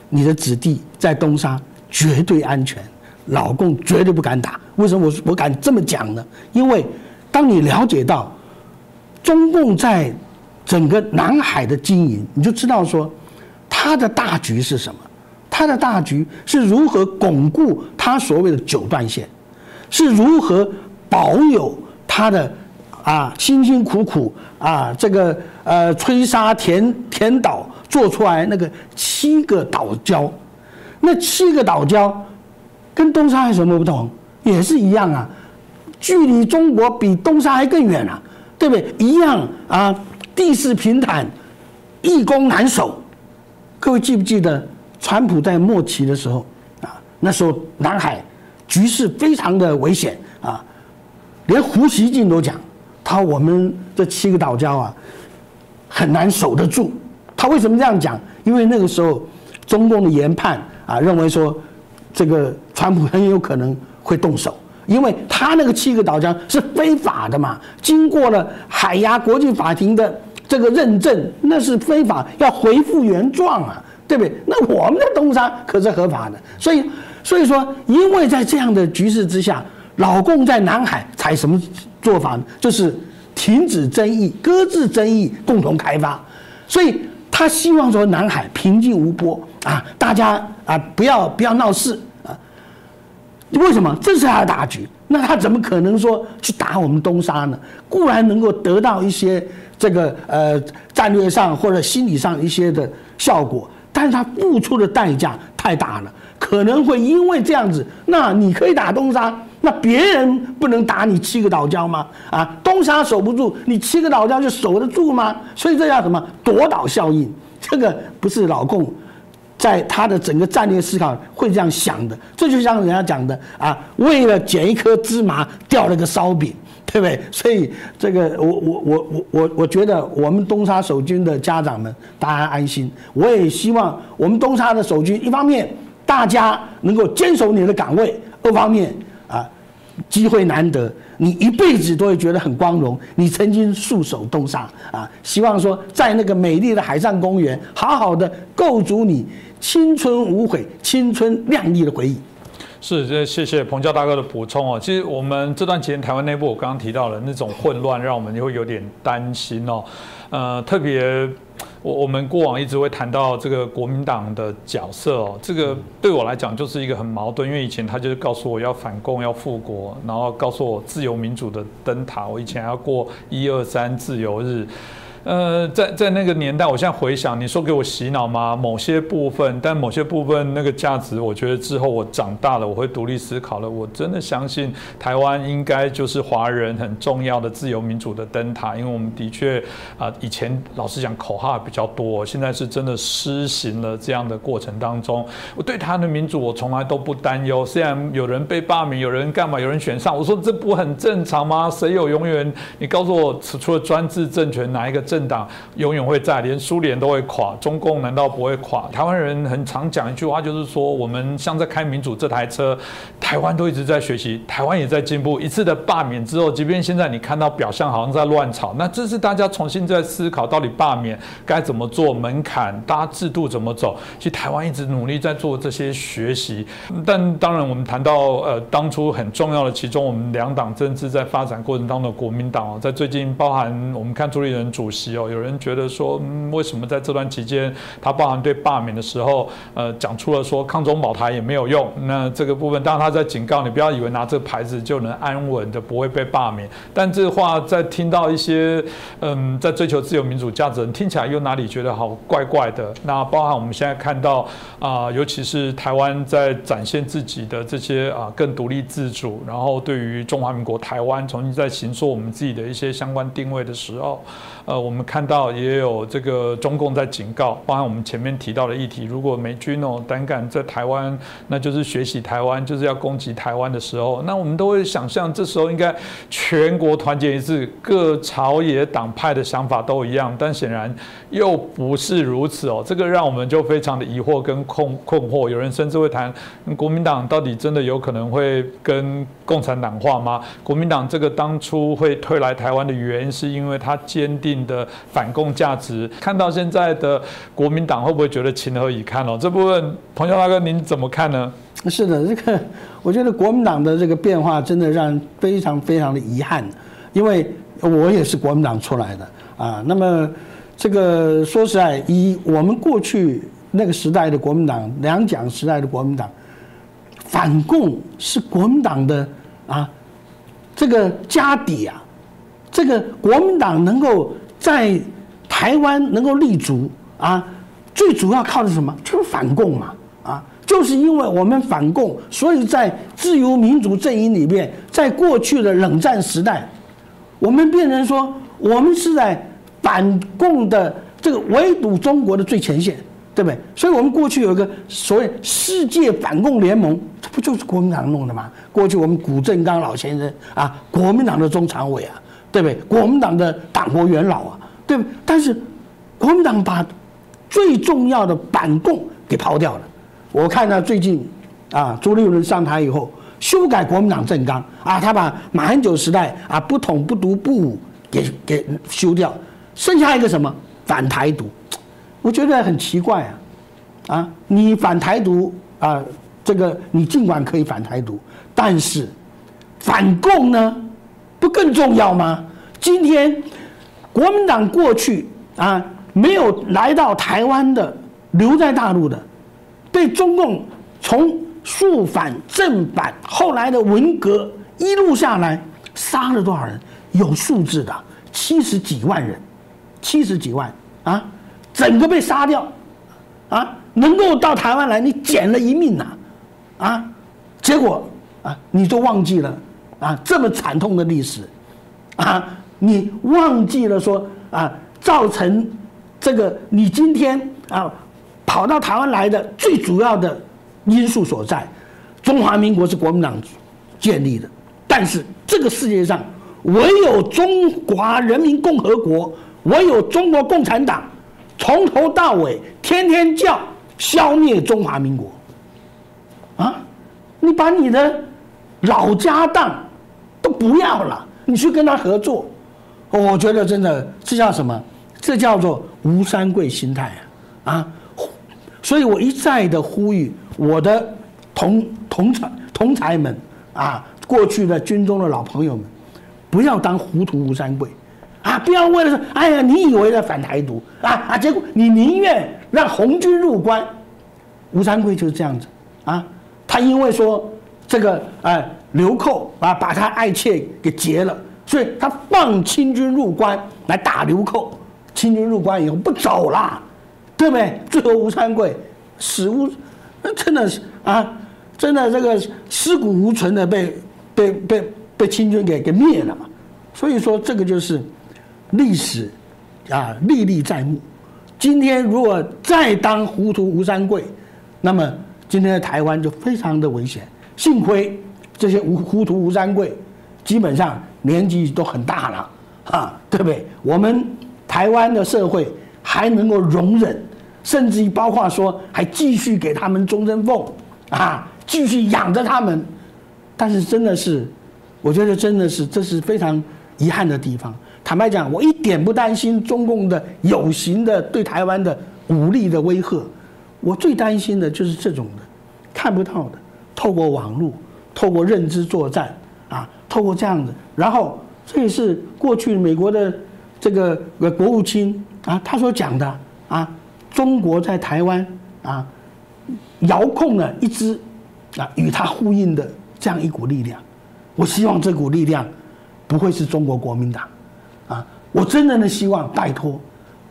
[0.09, 1.61] 你的子弟在东沙
[1.91, 2.83] 绝对安全，
[3.27, 4.59] 老共绝对不敢打。
[4.77, 6.25] 为什么我我敢这么讲呢？
[6.53, 6.83] 因为
[7.31, 8.31] 当你了解到
[9.21, 10.11] 中共在
[10.65, 13.11] 整个南海的经营，你就知道说
[13.69, 14.99] 他的大局是什么。
[15.51, 19.29] 他的大局是如何巩固他所谓的九段线，
[19.89, 20.67] 是如何
[21.07, 21.77] 保有
[22.07, 22.51] 他的。
[23.03, 30.29] 啊，辛辛苦苦啊，这个呃，吹沙填填岛做出来那个七个岛礁，
[30.99, 32.13] 那七个岛礁
[32.93, 34.09] 跟东沙有什么不同？
[34.43, 35.29] 也是一样啊，
[35.99, 38.21] 距离中国比东沙还更远啊，
[38.57, 38.93] 对不对？
[38.97, 39.93] 一样啊，
[40.35, 41.25] 地势平坦，
[42.01, 43.01] 易攻难守。
[43.79, 44.65] 各位记不记得，
[44.99, 46.45] 川普在末期的时候
[46.81, 48.23] 啊，那时候南海
[48.67, 50.63] 局势非常的危险啊，
[51.47, 52.55] 连胡锡进都讲。
[53.09, 54.93] 他我们这七个岛礁啊，
[55.87, 56.91] 很难守得住。
[57.35, 58.19] 他为什么这样讲？
[58.43, 59.19] 因为那个时候，
[59.65, 61.57] 中共的研判啊，认为说，
[62.13, 64.55] 这个川普很有可能会动手，
[64.85, 74.31] 因为他那个七个岛礁是非法的嘛，经过了海牙国际法庭的这个认证，那是非法，要恢复原状啊，对不对？
[74.45, 76.87] 那我们的东沙可是合法的，所以，
[77.23, 79.65] 所以说，因为在这样的局势之下。
[79.99, 81.61] 老共在南海采什么
[82.01, 82.43] 做法呢？
[82.59, 82.93] 就是
[83.35, 86.19] 停止争议、搁置争议、共同开发。
[86.67, 92.31] 所以他希望说南海平静无波啊，大家啊不要不要闹事啊。
[93.51, 93.93] 为什么？
[94.01, 94.87] 这是他的大局。
[95.07, 97.59] 那他怎么可能说去打我们东沙呢？
[97.89, 99.45] 固然能够得到一些
[99.77, 100.61] 这个呃
[100.93, 109.35] 战略上或者心理上一些的效果，但是他付出的代价太大了，可能会因为这样子，那你可以打东沙。
[109.61, 112.07] 那别人不能打你七个岛礁吗？
[112.29, 115.35] 啊，东沙守不住，你七个岛礁就守得住吗？
[115.55, 117.29] 所以这叫什么夺岛效应？
[117.59, 118.89] 这个不是老共
[119.57, 122.17] 在他的整个战略思考会这样想的。
[122.37, 126.53] 这就像人家讲的啊，为了捡一颗芝麻掉了个烧饼，
[126.85, 127.19] 对不对？
[127.29, 132.89] 所以这个我我我我我我觉得我们东沙守军的家长们大家安心。
[133.13, 135.69] 我也希望我们东沙的守军一方面
[136.05, 138.95] 大家能够坚守你的岗位，二方面。
[140.07, 142.97] 机会难得，你一辈子都会觉得很光荣。
[143.15, 149.25] 你曾经束手东沙啊，希望说在那个美丽的海上公园，好好的构筑你
[149.59, 152.17] 青春无悔、青春亮丽的回忆。
[152.81, 154.79] 是，这谢谢彭教大哥的补充哦。
[154.79, 159.83] 其实我们这段期间台湾内部，我刚刚提到了那种混乱，让我们就会有点担心哦。
[160.29, 161.27] 呃，特别。
[161.81, 174.67] 我我们过往一直会谈到这个国民党的角色哦，这个对我来讲就是一个很矛盾，因为以前他就是告诉我要反共要复国，然后告诉我自由民主的灯塔，我以前要过一二三自由日。
[175.23, 178.55] 呃，在在那个年代，我现在回想，你说给我洗脑吗？
[178.55, 183.69] 某些部分，但某些部分那个价值，我觉得之后我长大了，我会独立思考了。
[183.69, 189.61] 我真的相信台湾应该就是华人很重要的自由民主的灯塔，因为我们的确
[189.97, 197.65] 啊，以前老实讲口号比较多，现在是真的施行了这样的过程当中，我对他的民主我从来都不担忧。
[197.65, 201.69] 虽然有人被罢免，有人干嘛，有人选上，我说这不很正常吗？
[201.69, 202.51] 谁有永远？
[202.77, 208.87] 你告诉我，除了专制政权，哪一个政党永远会在，连苏联都会垮，中共难道不会垮？
[208.91, 212.77] 台湾人很常讲一句话，就是说我们像在开民主这台车，
[213.19, 215.39] 台湾都一直在学习，台湾也在进步。
[215.39, 223.97] 一次的罢免之后，即便现在你看到表象好像在乱吵，那这是大家重新在思考，到底罢免该怎么做，门槛、大家制度怎么走。
[224.19, 226.67] 其实台湾一直努力在做这些学习，
[227.03, 234.98] 但当然我们谈到呃当初很重要的其中，我们两党政治在发展过程当中的国民党哦，在最近包含我们看朱立伦主席。
[235.07, 236.21] 有人觉得说，
[236.51, 241.91] 为什么在这段期间，他包含对罢免的时候，呃，讲出了说抗中保台也没有用。
[242.03, 246.69] 那这个部分，当然他在警告你，不要以为拿这个牌子就能安稳的不会被罢免。
[246.93, 248.83] 但这话在听到一些，
[249.21, 252.93] 嗯，在追求自由民主价值人听起来又哪里觉得好怪怪的？
[253.03, 254.47] 那包含我们现在看到
[254.79, 264.23] 啊，尤其是台湾在展现自己的这些啊更独立自主，然后对于中华民国台湾重新在行说我们自己的一些相关定位的时候，
[264.69, 271.17] 呃，我们看到也有这个中共在警告，包含我们前面提到的议题，如果美军哦胆敢在台湾，
[271.47, 275.91] 那就是学习台湾，就是要攻击台湾的时候，那我们都会想象这时候应该
[276.29, 280.95] 全国团结一致，各朝野党派的想法都一样，但显然
[281.31, 285.49] 又不是如此哦，这个让我们就非常的疑惑跟困困惑。
[285.49, 286.31] 有人甚至会谈，
[286.77, 290.39] 国民党到底真的有可能会跟共产党化吗？
[290.63, 296.09] 国民党这个当初会退来台湾的原因，是因为他坚定的反共价值。
[296.19, 297.21] 看到现在的
[297.53, 299.37] 国民党，会不会觉得情何以堪哦？
[299.39, 301.51] 这部分，彭教大哥您怎么看呢？
[301.85, 302.59] 是的，这个
[303.01, 306.67] 我觉得国民党的这个变化真的让人非常非常的遗憾，
[307.13, 307.49] 因为
[307.79, 309.81] 我也是国民党出来的啊。
[309.85, 310.29] 那么
[310.75, 316.29] 这个说实在，以我们过去那个时代的国民党，两蒋时代的国民党，
[317.23, 319.25] 反共是国民党的
[319.65, 319.89] 啊
[320.75, 322.03] 这个家底啊。
[322.71, 324.99] 这个国民党能够在
[325.47, 327.43] 台湾能够立足啊，
[327.95, 328.95] 最主要靠的是什么？
[329.03, 329.93] 就是反共嘛
[330.23, 330.43] 啊。
[330.65, 336.69] 就是因为我们反共，所以在自由民主阵营里面，在过去的冷战时代，
[337.39, 339.43] 我们变成说，我们是在
[339.81, 342.95] 反共的这个围堵中国的最前线，
[343.33, 343.57] 对不对？
[343.75, 348.51] 所以我们过去有一个所谓世界反共联盟，这不就是国民党弄的吗？
[348.71, 352.21] 过去我们古正刚老先生啊，国民党的中常委啊，
[352.51, 352.75] 对不对？
[352.87, 355.11] 国民党的党国元老啊，对不对？
[355.25, 355.55] 但是
[356.17, 356.85] 国民党把
[357.49, 359.81] 最重要的反共给抛掉了。
[360.31, 361.27] 我看到最近，
[361.71, 367.79] 啊，朱立伦上台以后，修改国民党政纲啊，他把马英九时代啊不统不独不武
[368.11, 369.33] 给给修掉，
[369.73, 370.53] 剩下一个什么
[370.85, 371.49] 反台独，
[372.21, 373.23] 我觉得很奇怪
[374.07, 376.03] 啊，啊，你反台独啊，
[376.43, 378.19] 这个你尽管可以反台独，
[378.53, 379.07] 但是
[379.79, 380.75] 反共呢，
[381.49, 382.43] 更重要吗？
[382.79, 383.43] 今天
[384.13, 385.27] 国民党过去
[385.57, 385.83] 啊
[386.13, 387.95] 没有来到台湾的，
[388.31, 389.21] 留在大陆的。
[389.91, 390.63] 被中共
[391.01, 395.61] 从肃反正反，后来的文革一路下来，
[395.95, 396.79] 杀了多少人？
[397.11, 397.93] 有数字的，
[398.31, 399.39] 七十几万人，
[399.99, 400.71] 七十几万
[401.03, 401.25] 啊，
[401.73, 402.65] 整个被杀掉，
[403.49, 406.05] 啊，能够到台湾来，你捡了一命呐，
[406.77, 407.03] 啊，
[407.61, 408.07] 结果
[408.43, 409.57] 啊，你都忘记了
[409.99, 411.41] 啊，这么惨痛的历史，
[412.15, 412.47] 啊，
[412.79, 415.69] 你忘记了说啊，造成
[416.19, 417.39] 这个你今天
[417.69, 417.93] 啊。
[418.45, 420.41] 跑到台湾来的最主要的
[420.85, 421.67] 因素所在，
[422.23, 423.39] 中华民国是国民党
[423.99, 424.49] 建立的，
[424.87, 426.19] 但是这个世界上
[426.63, 429.31] 唯有中华人民共和国，
[429.65, 431.03] 唯有中国共产党
[431.59, 433.59] 从头到尾天天叫
[433.99, 435.31] 消灭中华民国，
[436.57, 436.81] 啊，
[437.39, 438.19] 你把你的
[438.81, 439.71] 老家当
[440.41, 442.45] 都不要了，你去跟他合作，
[443.09, 444.81] 我觉得真的这叫什么？
[445.19, 447.11] 这叫做吴三桂心态
[447.65, 447.87] 啊，啊。
[448.81, 451.05] 所以我一再的呼吁我的
[451.53, 453.37] 同同才同才们
[453.73, 455.83] 啊，过去的军中的老朋友们，
[456.49, 457.89] 不要当糊涂吴三桂，
[458.41, 463.85] 啊，不要为了说，哎呀，你以为在反台独啊啊，结果你宁愿让红军入关，
[464.71, 465.67] 吴三桂就是这样子
[466.05, 466.25] 啊，
[466.65, 467.47] 他因为说
[467.85, 474.77] 这个哎流寇啊，把他爱妾给劫了，所以他放清军入关来打流寇，
[475.13, 476.81] 清军入关以后不走了。
[477.37, 477.79] 对不对？
[477.89, 478.75] 最后吴三桂
[479.17, 479.71] 死无，
[480.35, 481.37] 真的是啊，
[481.77, 482.37] 真的这个
[482.69, 483.97] 尸骨无存的被
[484.35, 486.45] 被被被清军给给灭了嘛。
[486.93, 488.03] 所以说这个就是
[488.71, 489.31] 历史
[489.89, 490.99] 啊，历历在目。
[491.57, 494.21] 今天如果再当糊涂吴三桂，
[494.81, 495.09] 那么
[495.47, 497.25] 今天的台湾就非常的危险。
[497.55, 498.21] 幸亏
[498.59, 499.91] 这些无糊涂吴三桂
[500.43, 502.49] 基本上年纪都很大了
[502.91, 503.65] 啊，对不对？
[503.81, 504.23] 我们
[504.67, 505.67] 台湾的社会
[506.03, 507.19] 还能够容忍。
[507.61, 510.71] 甚至于包括说，还继续给他们终身俸，
[511.09, 512.83] 啊，继续养着他们。
[513.57, 514.47] 但是真的是，
[515.01, 516.63] 我觉得真的是这是非常
[516.97, 517.75] 遗憾的地方。
[518.01, 521.95] 坦白讲，我一点不担心中共的有形的对台湾的
[522.27, 523.21] 武力的威吓，
[523.81, 525.43] 我最担心的就是这种的
[525.93, 526.57] 看不到的，
[526.95, 527.71] 透过网络，
[528.19, 529.33] 透过认知作战，
[529.69, 533.33] 啊，透过这样子，然后这也是过去美国的
[533.79, 534.13] 这个
[534.57, 536.91] 国务卿啊，他所讲的啊，
[537.31, 538.45] 中国在台湾
[538.83, 539.07] 啊，
[539.99, 541.17] 遥控了一支
[541.77, 542.85] 啊与他呼应的
[543.17, 543.97] 这样一股力量。
[544.57, 545.65] 我希望这股力量
[546.27, 547.47] 不会是中国国民党
[548.09, 549.97] 啊，我真正的希望，拜托，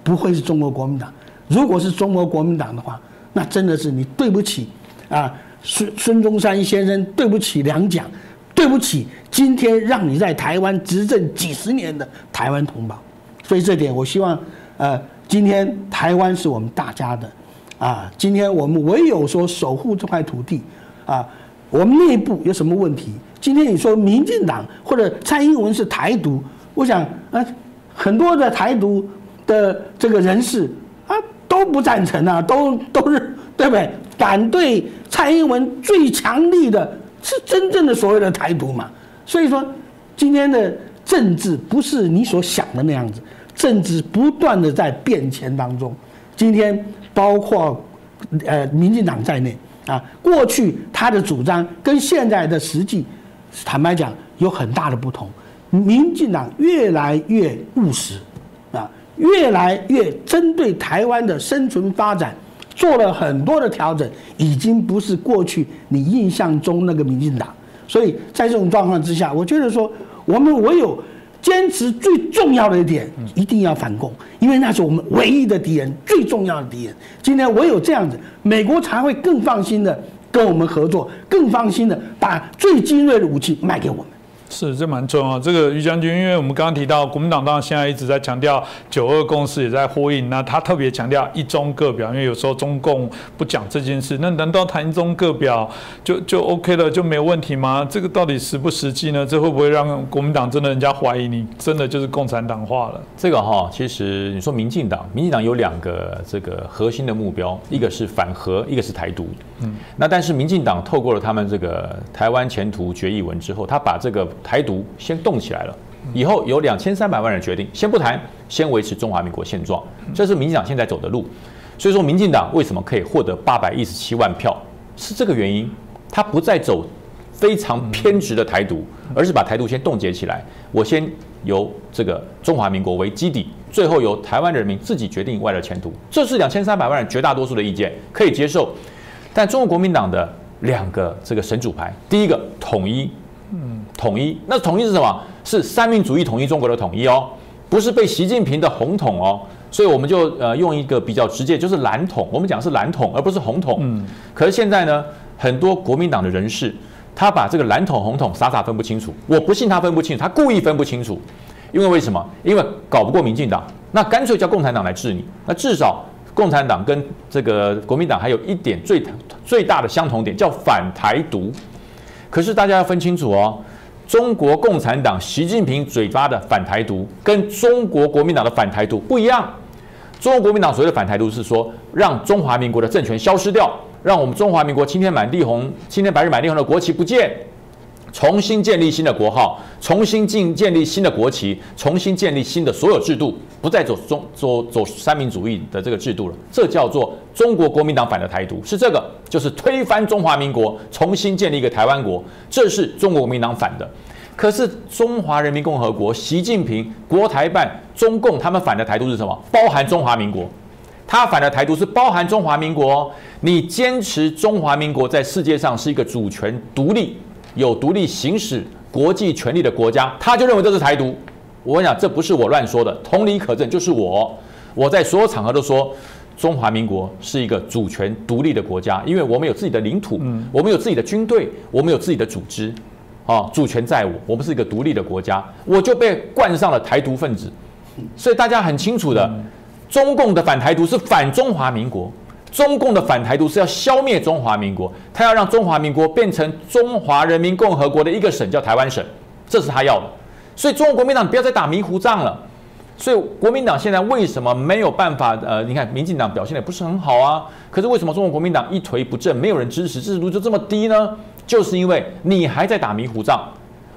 [0.03, 1.12] 不会是中国国民党。
[1.49, 2.99] 如果是中国国民党的话，
[3.35, 4.70] 那真的是你对不起
[5.11, 8.05] 啊，孙孙中山先生，对不起两蒋，
[8.55, 12.98] 对不起今天让你在台湾执政几十年的台湾同胞。
[13.43, 14.39] 所以这点，我希望，
[14.76, 17.30] 呃，今天台湾是我们大家的，
[17.78, 20.62] 啊，今天我们唯有说守护这块土地，
[21.06, 21.26] 啊，
[21.70, 23.12] 我们内部有什么问题？
[23.40, 26.43] 今天你说民进党或者蔡英文是台独，
[26.74, 27.44] 我想，啊，
[27.94, 29.09] 很多的台独
[29.47, 30.70] 的这个人士
[31.06, 31.14] 啊
[31.47, 33.90] 都不赞成啊，都都是对不对？
[34.19, 38.90] 反对蔡英文最强力的是真正的所谓的台独嘛？
[39.24, 39.65] 所以说，
[40.16, 43.23] 今天的政治不是你所想的那样子。
[43.55, 45.93] 政治不断的在变迁当中，
[46.36, 47.85] 今天包括
[48.47, 53.05] 呃民进党在内啊，过去他的主张跟现在的实际，
[53.65, 55.28] 坦白讲有很大的不同。
[55.70, 58.20] 民进党越来越务实
[58.70, 62.32] 啊，越来越针对台湾的生存发展
[62.78, 67.52] 做了很多的调整，已经不是过去你印象中那个民进党。
[67.86, 69.90] 所以在这种状况之下，我觉得说
[70.24, 70.96] 我们唯有。
[71.40, 76.94] 坚持最重要的一点，一定要反攻，因为那是我们唯一的敌人，最重要的敌人。
[77.22, 79.96] 今天唯有这样子，美国才会更放心的
[80.32, 84.05] 跟我们合作，更放心的把最精锐的武器卖给我们。
[84.51, 85.39] 是，这蛮重要。
[85.39, 90.31] 这个于将军，因为我们刚刚提到国民党当然现在一直在强调九二共识，也在呼应。
[90.31, 95.69] 那他特别强调一中各表，因为有时候中共不讲这件事，那难道谈一中各表
[96.03, 97.87] 就就 OK 了，就没有问题吗？
[97.89, 99.25] 这个到底实不实际呢？
[99.25, 103.01] 这会不会让国民党真的人家怀疑你真的就是共产党化了？
[103.16, 109.29] 这个哈，其实你说民进党，民进党有两个这个核心的目标，一个是反核，一个是台独。
[109.61, 114.27] 嗯，那但是民进党透过了他们这个台湾前途决议文之后，他把这个。
[114.43, 115.77] 台独先动起来了，
[116.12, 119.82] 以后有两千三百万人决定先不谈，先维持中华民国现状，
[120.15, 121.27] 这是民进党现在走的路。
[121.78, 124.56] 所以说，民进党为什么可以获得八百一十七万票，
[124.97, 125.70] 是这个原因。
[126.10, 126.85] 他不再走
[127.31, 128.82] 非常偏执的台独，
[129.15, 130.43] 而是把台独先冻结起来。
[130.73, 131.06] 我先
[131.44, 135.93] 由这个中华民国为基底，最后由台湾人民自己决定未来的前途。
[136.10, 138.74] 这是两千三百万人绝大多数的意见，可以接受。
[139.35, 140.27] 但中国国民党的
[140.60, 143.10] 两个这个神主牌，第一个统一。
[143.52, 145.20] 嗯，统一，那统一是什么？
[145.45, 147.29] 是三民主义统一中国的统一哦，
[147.69, 149.41] 不是被习近平的红统哦。
[149.70, 152.27] 所以我们就呃用一个比较直接，就是蓝统。
[152.33, 153.79] 我们讲是蓝统，而不是红统。
[153.83, 154.07] 嗯。
[154.33, 155.05] 可是现在呢，
[155.37, 156.75] 很多国民党的人士，
[157.15, 159.12] 他把这个蓝统红统傻傻分不清楚。
[159.27, 161.20] 我不信他分不清楚，他故意分不清楚。
[161.73, 162.25] 因为为什么？
[162.43, 163.62] 因为搞不过民进党，
[163.93, 165.23] 那干脆叫共产党来治你。
[165.45, 166.03] 那至少
[166.33, 169.05] 共产党跟这个国民党还有一点最
[169.45, 171.53] 最大的相同点，叫反台独。
[172.31, 173.59] 可是大家要分清楚哦，
[174.09, 179.47] 中国共产党习近平嘴巴的反台独跟中国国民党的反台独不一样。
[180.18, 183.70] 中国国民党所谓的反台独是说，让中华民国的政权消失掉，
[184.02, 187.30] 让我们中华民国青天满地红、青天白日满地红的国旗不见。
[188.19, 193.32] 重新建立新的国号，重新建建立新的国旗，重新建立新的所有制度，
[193.62, 196.35] 不再走中走走三民主义的这个制度了。
[196.51, 202.20] 这叫做中国国民党反的台独，是这个，就是推翻中华民国，重新建立一个台湾国，
[202.51, 203.89] 这是中国国民党反的。
[204.35, 209.40] 可是中华人民共和国习近平国台办中共他们反的台独是什么？
[209.53, 210.45] 包含中华民国，
[211.07, 212.93] 他反的台独是包含中华民国。
[212.93, 217.16] 哦你坚持中华民国在世界上是一个主权独立。
[217.59, 221.12] 有独立行使国际权利的国家，他就认为这是台独。
[221.64, 224.32] 我跟你讲，这不是我乱说的，同理可证，就是我。
[224.76, 225.93] 我在所有场合都说，
[226.36, 230.20] 中华民国是一个主权独立的国家，因为我们有自己的领土，
[230.52, 232.72] 我们有自己的军队，我们有自己的组织，
[233.26, 237.51] 啊，主权在我，我们是一个独立的国家，我就被冠上了台独分子。
[238.16, 239.28] 所以大家很清楚的，
[239.89, 242.12] 中共的反台独是反中华民国。
[242.51, 249.05] 中共的反台独是要消灭中华民国，他要让中华民国变成中华人民共和国的一个省，叫台湾省，
[249.47, 250.07] 这是他要的。
[250.57, 252.39] 所以中国国民党不要再打迷糊仗了。
[252.97, 255.39] 所以国民党现在为什么没有办法？
[255.47, 261.16] 呃，你看民进党表现的不是很好啊，可是为什么中国国民党一颓不振，没有人支持，支持度就这么低呢？
[261.47, 263.49] 就是因为你还在打迷糊仗。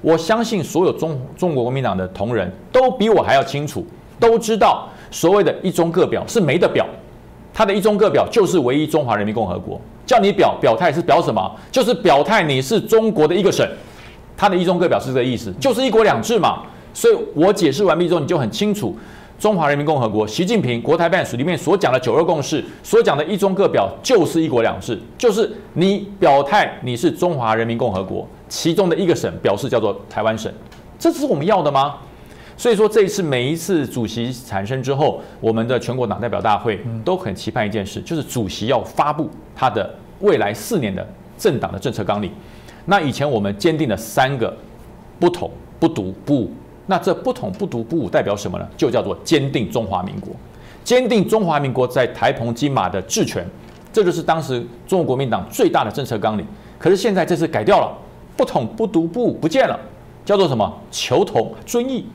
[0.02, 3.84] 我相信所有中中国国民党的同仁都比我还要清楚，
[4.20, 6.86] 都知道所谓的一中各表是没得表。
[7.54, 11.52] 他的一中各表就是唯一中华人民共和国，叫你表表态是表什么？
[11.72, 13.68] 就是表态你是中国的一个省。
[14.38, 16.64] 他的一中各表是这个意思，就是一国两制嘛。
[16.94, 18.96] 所以我解释完毕之后，你就很清楚，
[19.38, 30.52] 中华人民共和国习近平国台办里面所讲的九二共识，所讲的一中各表，就是一国两制，就是你表态你是中华人民共和国其中的一个省，表示叫做台湾省，
[30.98, 31.96] 这是我们要的吗？
[32.62, 41.04] 所以说这一次每一次主席产生之后，我们的全国党代表大会都很期盼一件事，就是主席要发布他的未来四年的
[41.40, 42.32] 政党的政策纲领。
[42.86, 44.56] 那以前我们坚定了三个
[45.20, 46.52] 不统、不独、不武。
[46.86, 48.68] 那这不统不独不武代表什么呢？
[48.78, 50.32] 就叫做坚定中华民国，
[50.84, 53.44] 坚定中华民国在台澎金马的治权，
[53.92, 56.46] 这就是当时中国国民党最大的政策纲领。
[56.78, 57.92] 可是现在这次改掉了，
[58.38, 59.80] 不统不独不武不见了，
[60.24, 60.72] 叫做什么？
[60.92, 62.06] 求同尊义。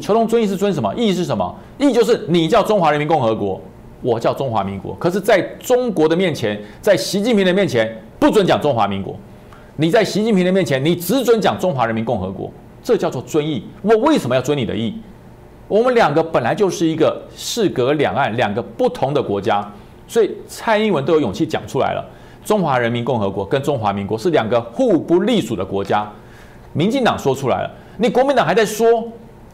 [0.00, 0.92] 求同尊义是尊什么？
[0.94, 1.54] 义是什么？
[1.78, 3.60] 义就是你叫中华人民共和国，
[4.02, 4.94] 我叫中华民国。
[4.98, 9.16] 可是在中国的面前，在习近平的面前，不准讲中华民国。
[9.76, 12.50] 你在习近平的面前，你只准讲中华人民共和国。
[12.82, 13.64] 这叫做尊义。
[13.82, 14.94] 我为什么要尊你的义？
[15.68, 19.68] 我们两个本来就是一个事隔两岸两个不同的国家，
[20.06, 22.04] 所以蔡英文都有勇气讲出来了。
[22.44, 26.08] 中华人民共和国跟中华民国是两个互不隶属的国家。
[26.72, 28.86] 民进党说出来了，你国民党还在说，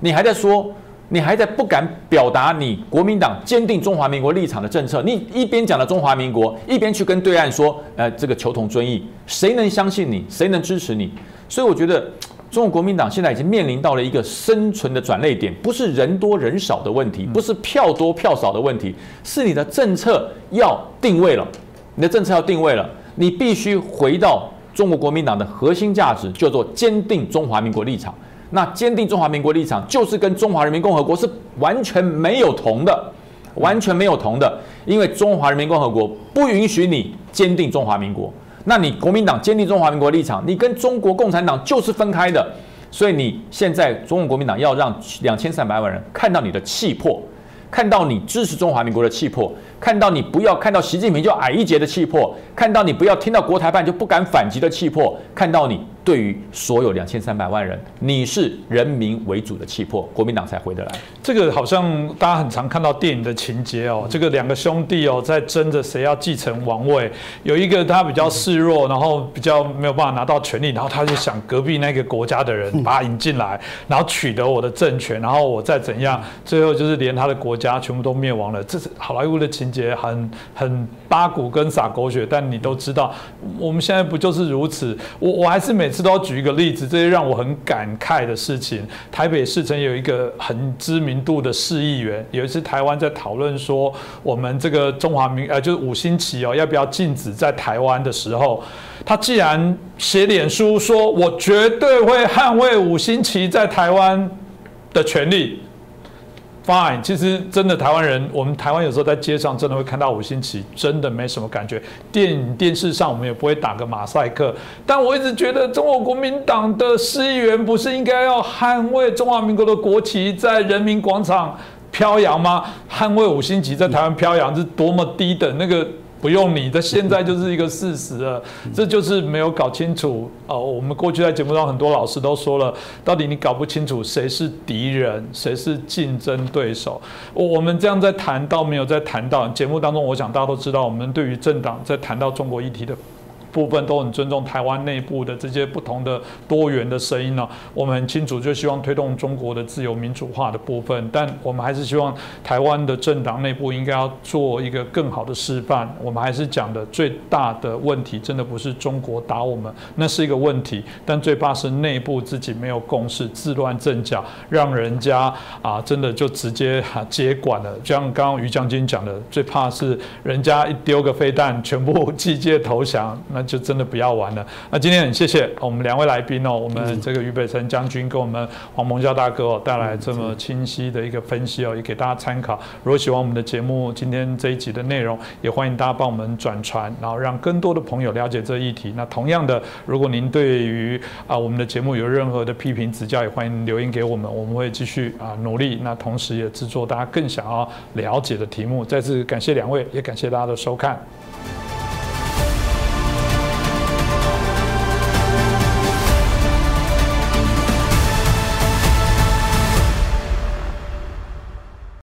[0.03, 0.71] 你还在说，
[1.09, 5.01] 你还在不敢表达你国民党坚定中华民国立场的政策。
[5.03, 10.25] 你一边讲了中华民国，一边去跟对岸说，呃，这个求同尊异，谁能相信你？
[10.29, 11.11] 谁能支持你？
[11.49, 12.05] 所以我觉得。
[12.51, 21.49] 中国国民党现在已经面临到了一个生存的转捩点，不是人多人少的问题，不是票多票少的问题，是你的政策要定位了。
[21.95, 28.15] 你的政策要定位了，你必须回到中国国民党的核心价值，叫做坚定中华民国立场。
[28.55, 33.13] 那坚定中华民国立场，就是跟中华人民共和国是完全没有同的，
[33.55, 38.31] 完全没有同的，因为中华人民共和国不允许你坚定中华民国。
[38.65, 42.47] 那你国民党坚定中华民国立场，你跟中国共产党就是分开的，
[42.91, 47.21] 所以你现在中国国民党要让两千三百万人看到你的气魄，
[47.71, 49.51] 看到你支持中华民国的气魄，
[49.81, 55.81] 看到你不要看到习近平就矮一截的气魄，看到你不要听到国台办就不敢反击的气魄，看到你。
[56.05, 60.93] 对于所有两千三百万人，你是人民为主的气魄，国民党才回得来。
[61.23, 67.11] 这个好像大家很常看到电影的情节哦，这个两个兄弟哦在争着谁要继承王位，
[67.45, 78.63] 有一个他比较示弱，然后比较没有办法拿到权力，然后他就想隔壁那个国家的人把他引进来，然后取得我的政权，然后我再怎样，最后就是连他的国家全部都灭亡了。
[78.65, 83.15] 这是好莱坞的情节，很很八股跟撒狗血，但你都知道，
[83.59, 84.97] 我们现在不就是如此？
[85.21, 88.85] 我我还是每次都举一个例子，这些让我很感慨的事情。
[89.13, 93.93] 台北市曾有一个很知名度的市议员，有一次台湾在讨论说，
[94.23, 98.65] 我们这个中华民呃就是五星旗哦，要不要禁止在台湾的时候，
[99.05, 104.31] 他既然写脸书说，我绝对会捍卫五星旗在台湾
[104.93, 105.61] 的权利。
[106.65, 111.83] Fine，其实真的台湾人，我们台湾有时候在街上真的会看到五星旗，真的没什么感觉。
[112.13, 114.55] 电影、电视上我们也不会打个马赛克。
[114.87, 121.59] 但我一直觉得，中国国民党的市议员不是应该要捍卫中华民国的国旗在人民广场
[121.91, 122.65] 飘扬吗？
[122.89, 125.85] 捍卫五星旗在台湾飘扬是多么低等那个。
[126.23, 128.41] 不用你的，现在就是一个事实了，
[128.73, 130.59] 这就是没有搞清楚哦。
[130.59, 132.73] 我们过去在节目上很多老师都说了，
[133.05, 137.03] 到底你搞不清楚谁是敌人，谁是竞争对手。
[137.35, 142.97] 我们这样在谈到没有在谈到节目当中，我想大家都知道，我们对于政党在谈到中国议题的。
[143.53, 147.47] 部分都很尊重台湾内部的这些不同的多元的声音呢。
[147.75, 155.89] 我们很清楚，就希望推动中国的自由民主化的部分，但我们还是希望台湾的政党内部应该要做一个更好的示范。
[156.03, 167.73] 我们还是讲的最大的问题，真的不是中国打我们，那是一个问题，但最怕是内部自己没有共识，自乱阵脚，让人家啊真的就直接接管了。
[167.81, 173.21] 就像刚刚于将军讲的，最怕是人家一丢个飞弹，全部 机械投降。
[173.43, 174.47] 那就真的不要玩了。
[174.71, 182.59] 那今天很谢谢我们两位来宾哦，我们这个俞北辰将军跟我们黄蒙教大哥哦带来这么清晰的一个分析哦，也给大家参考。
[182.85, 188.93] 如果喜欢我们的节目，今天这一集的内容，也欢迎大家帮我们转传，然后让更多的朋友了解这议题。
[188.97, 195.81] 那同样的，如果您对于啊我们的节目有任何的批评指教，也欢迎留言给我们，我们会继续啊努力。
[195.83, 198.85] 那同时也制作大家更想要了解的题目。
[198.85, 201.01] 再次感谢两位，也感谢大家的收看。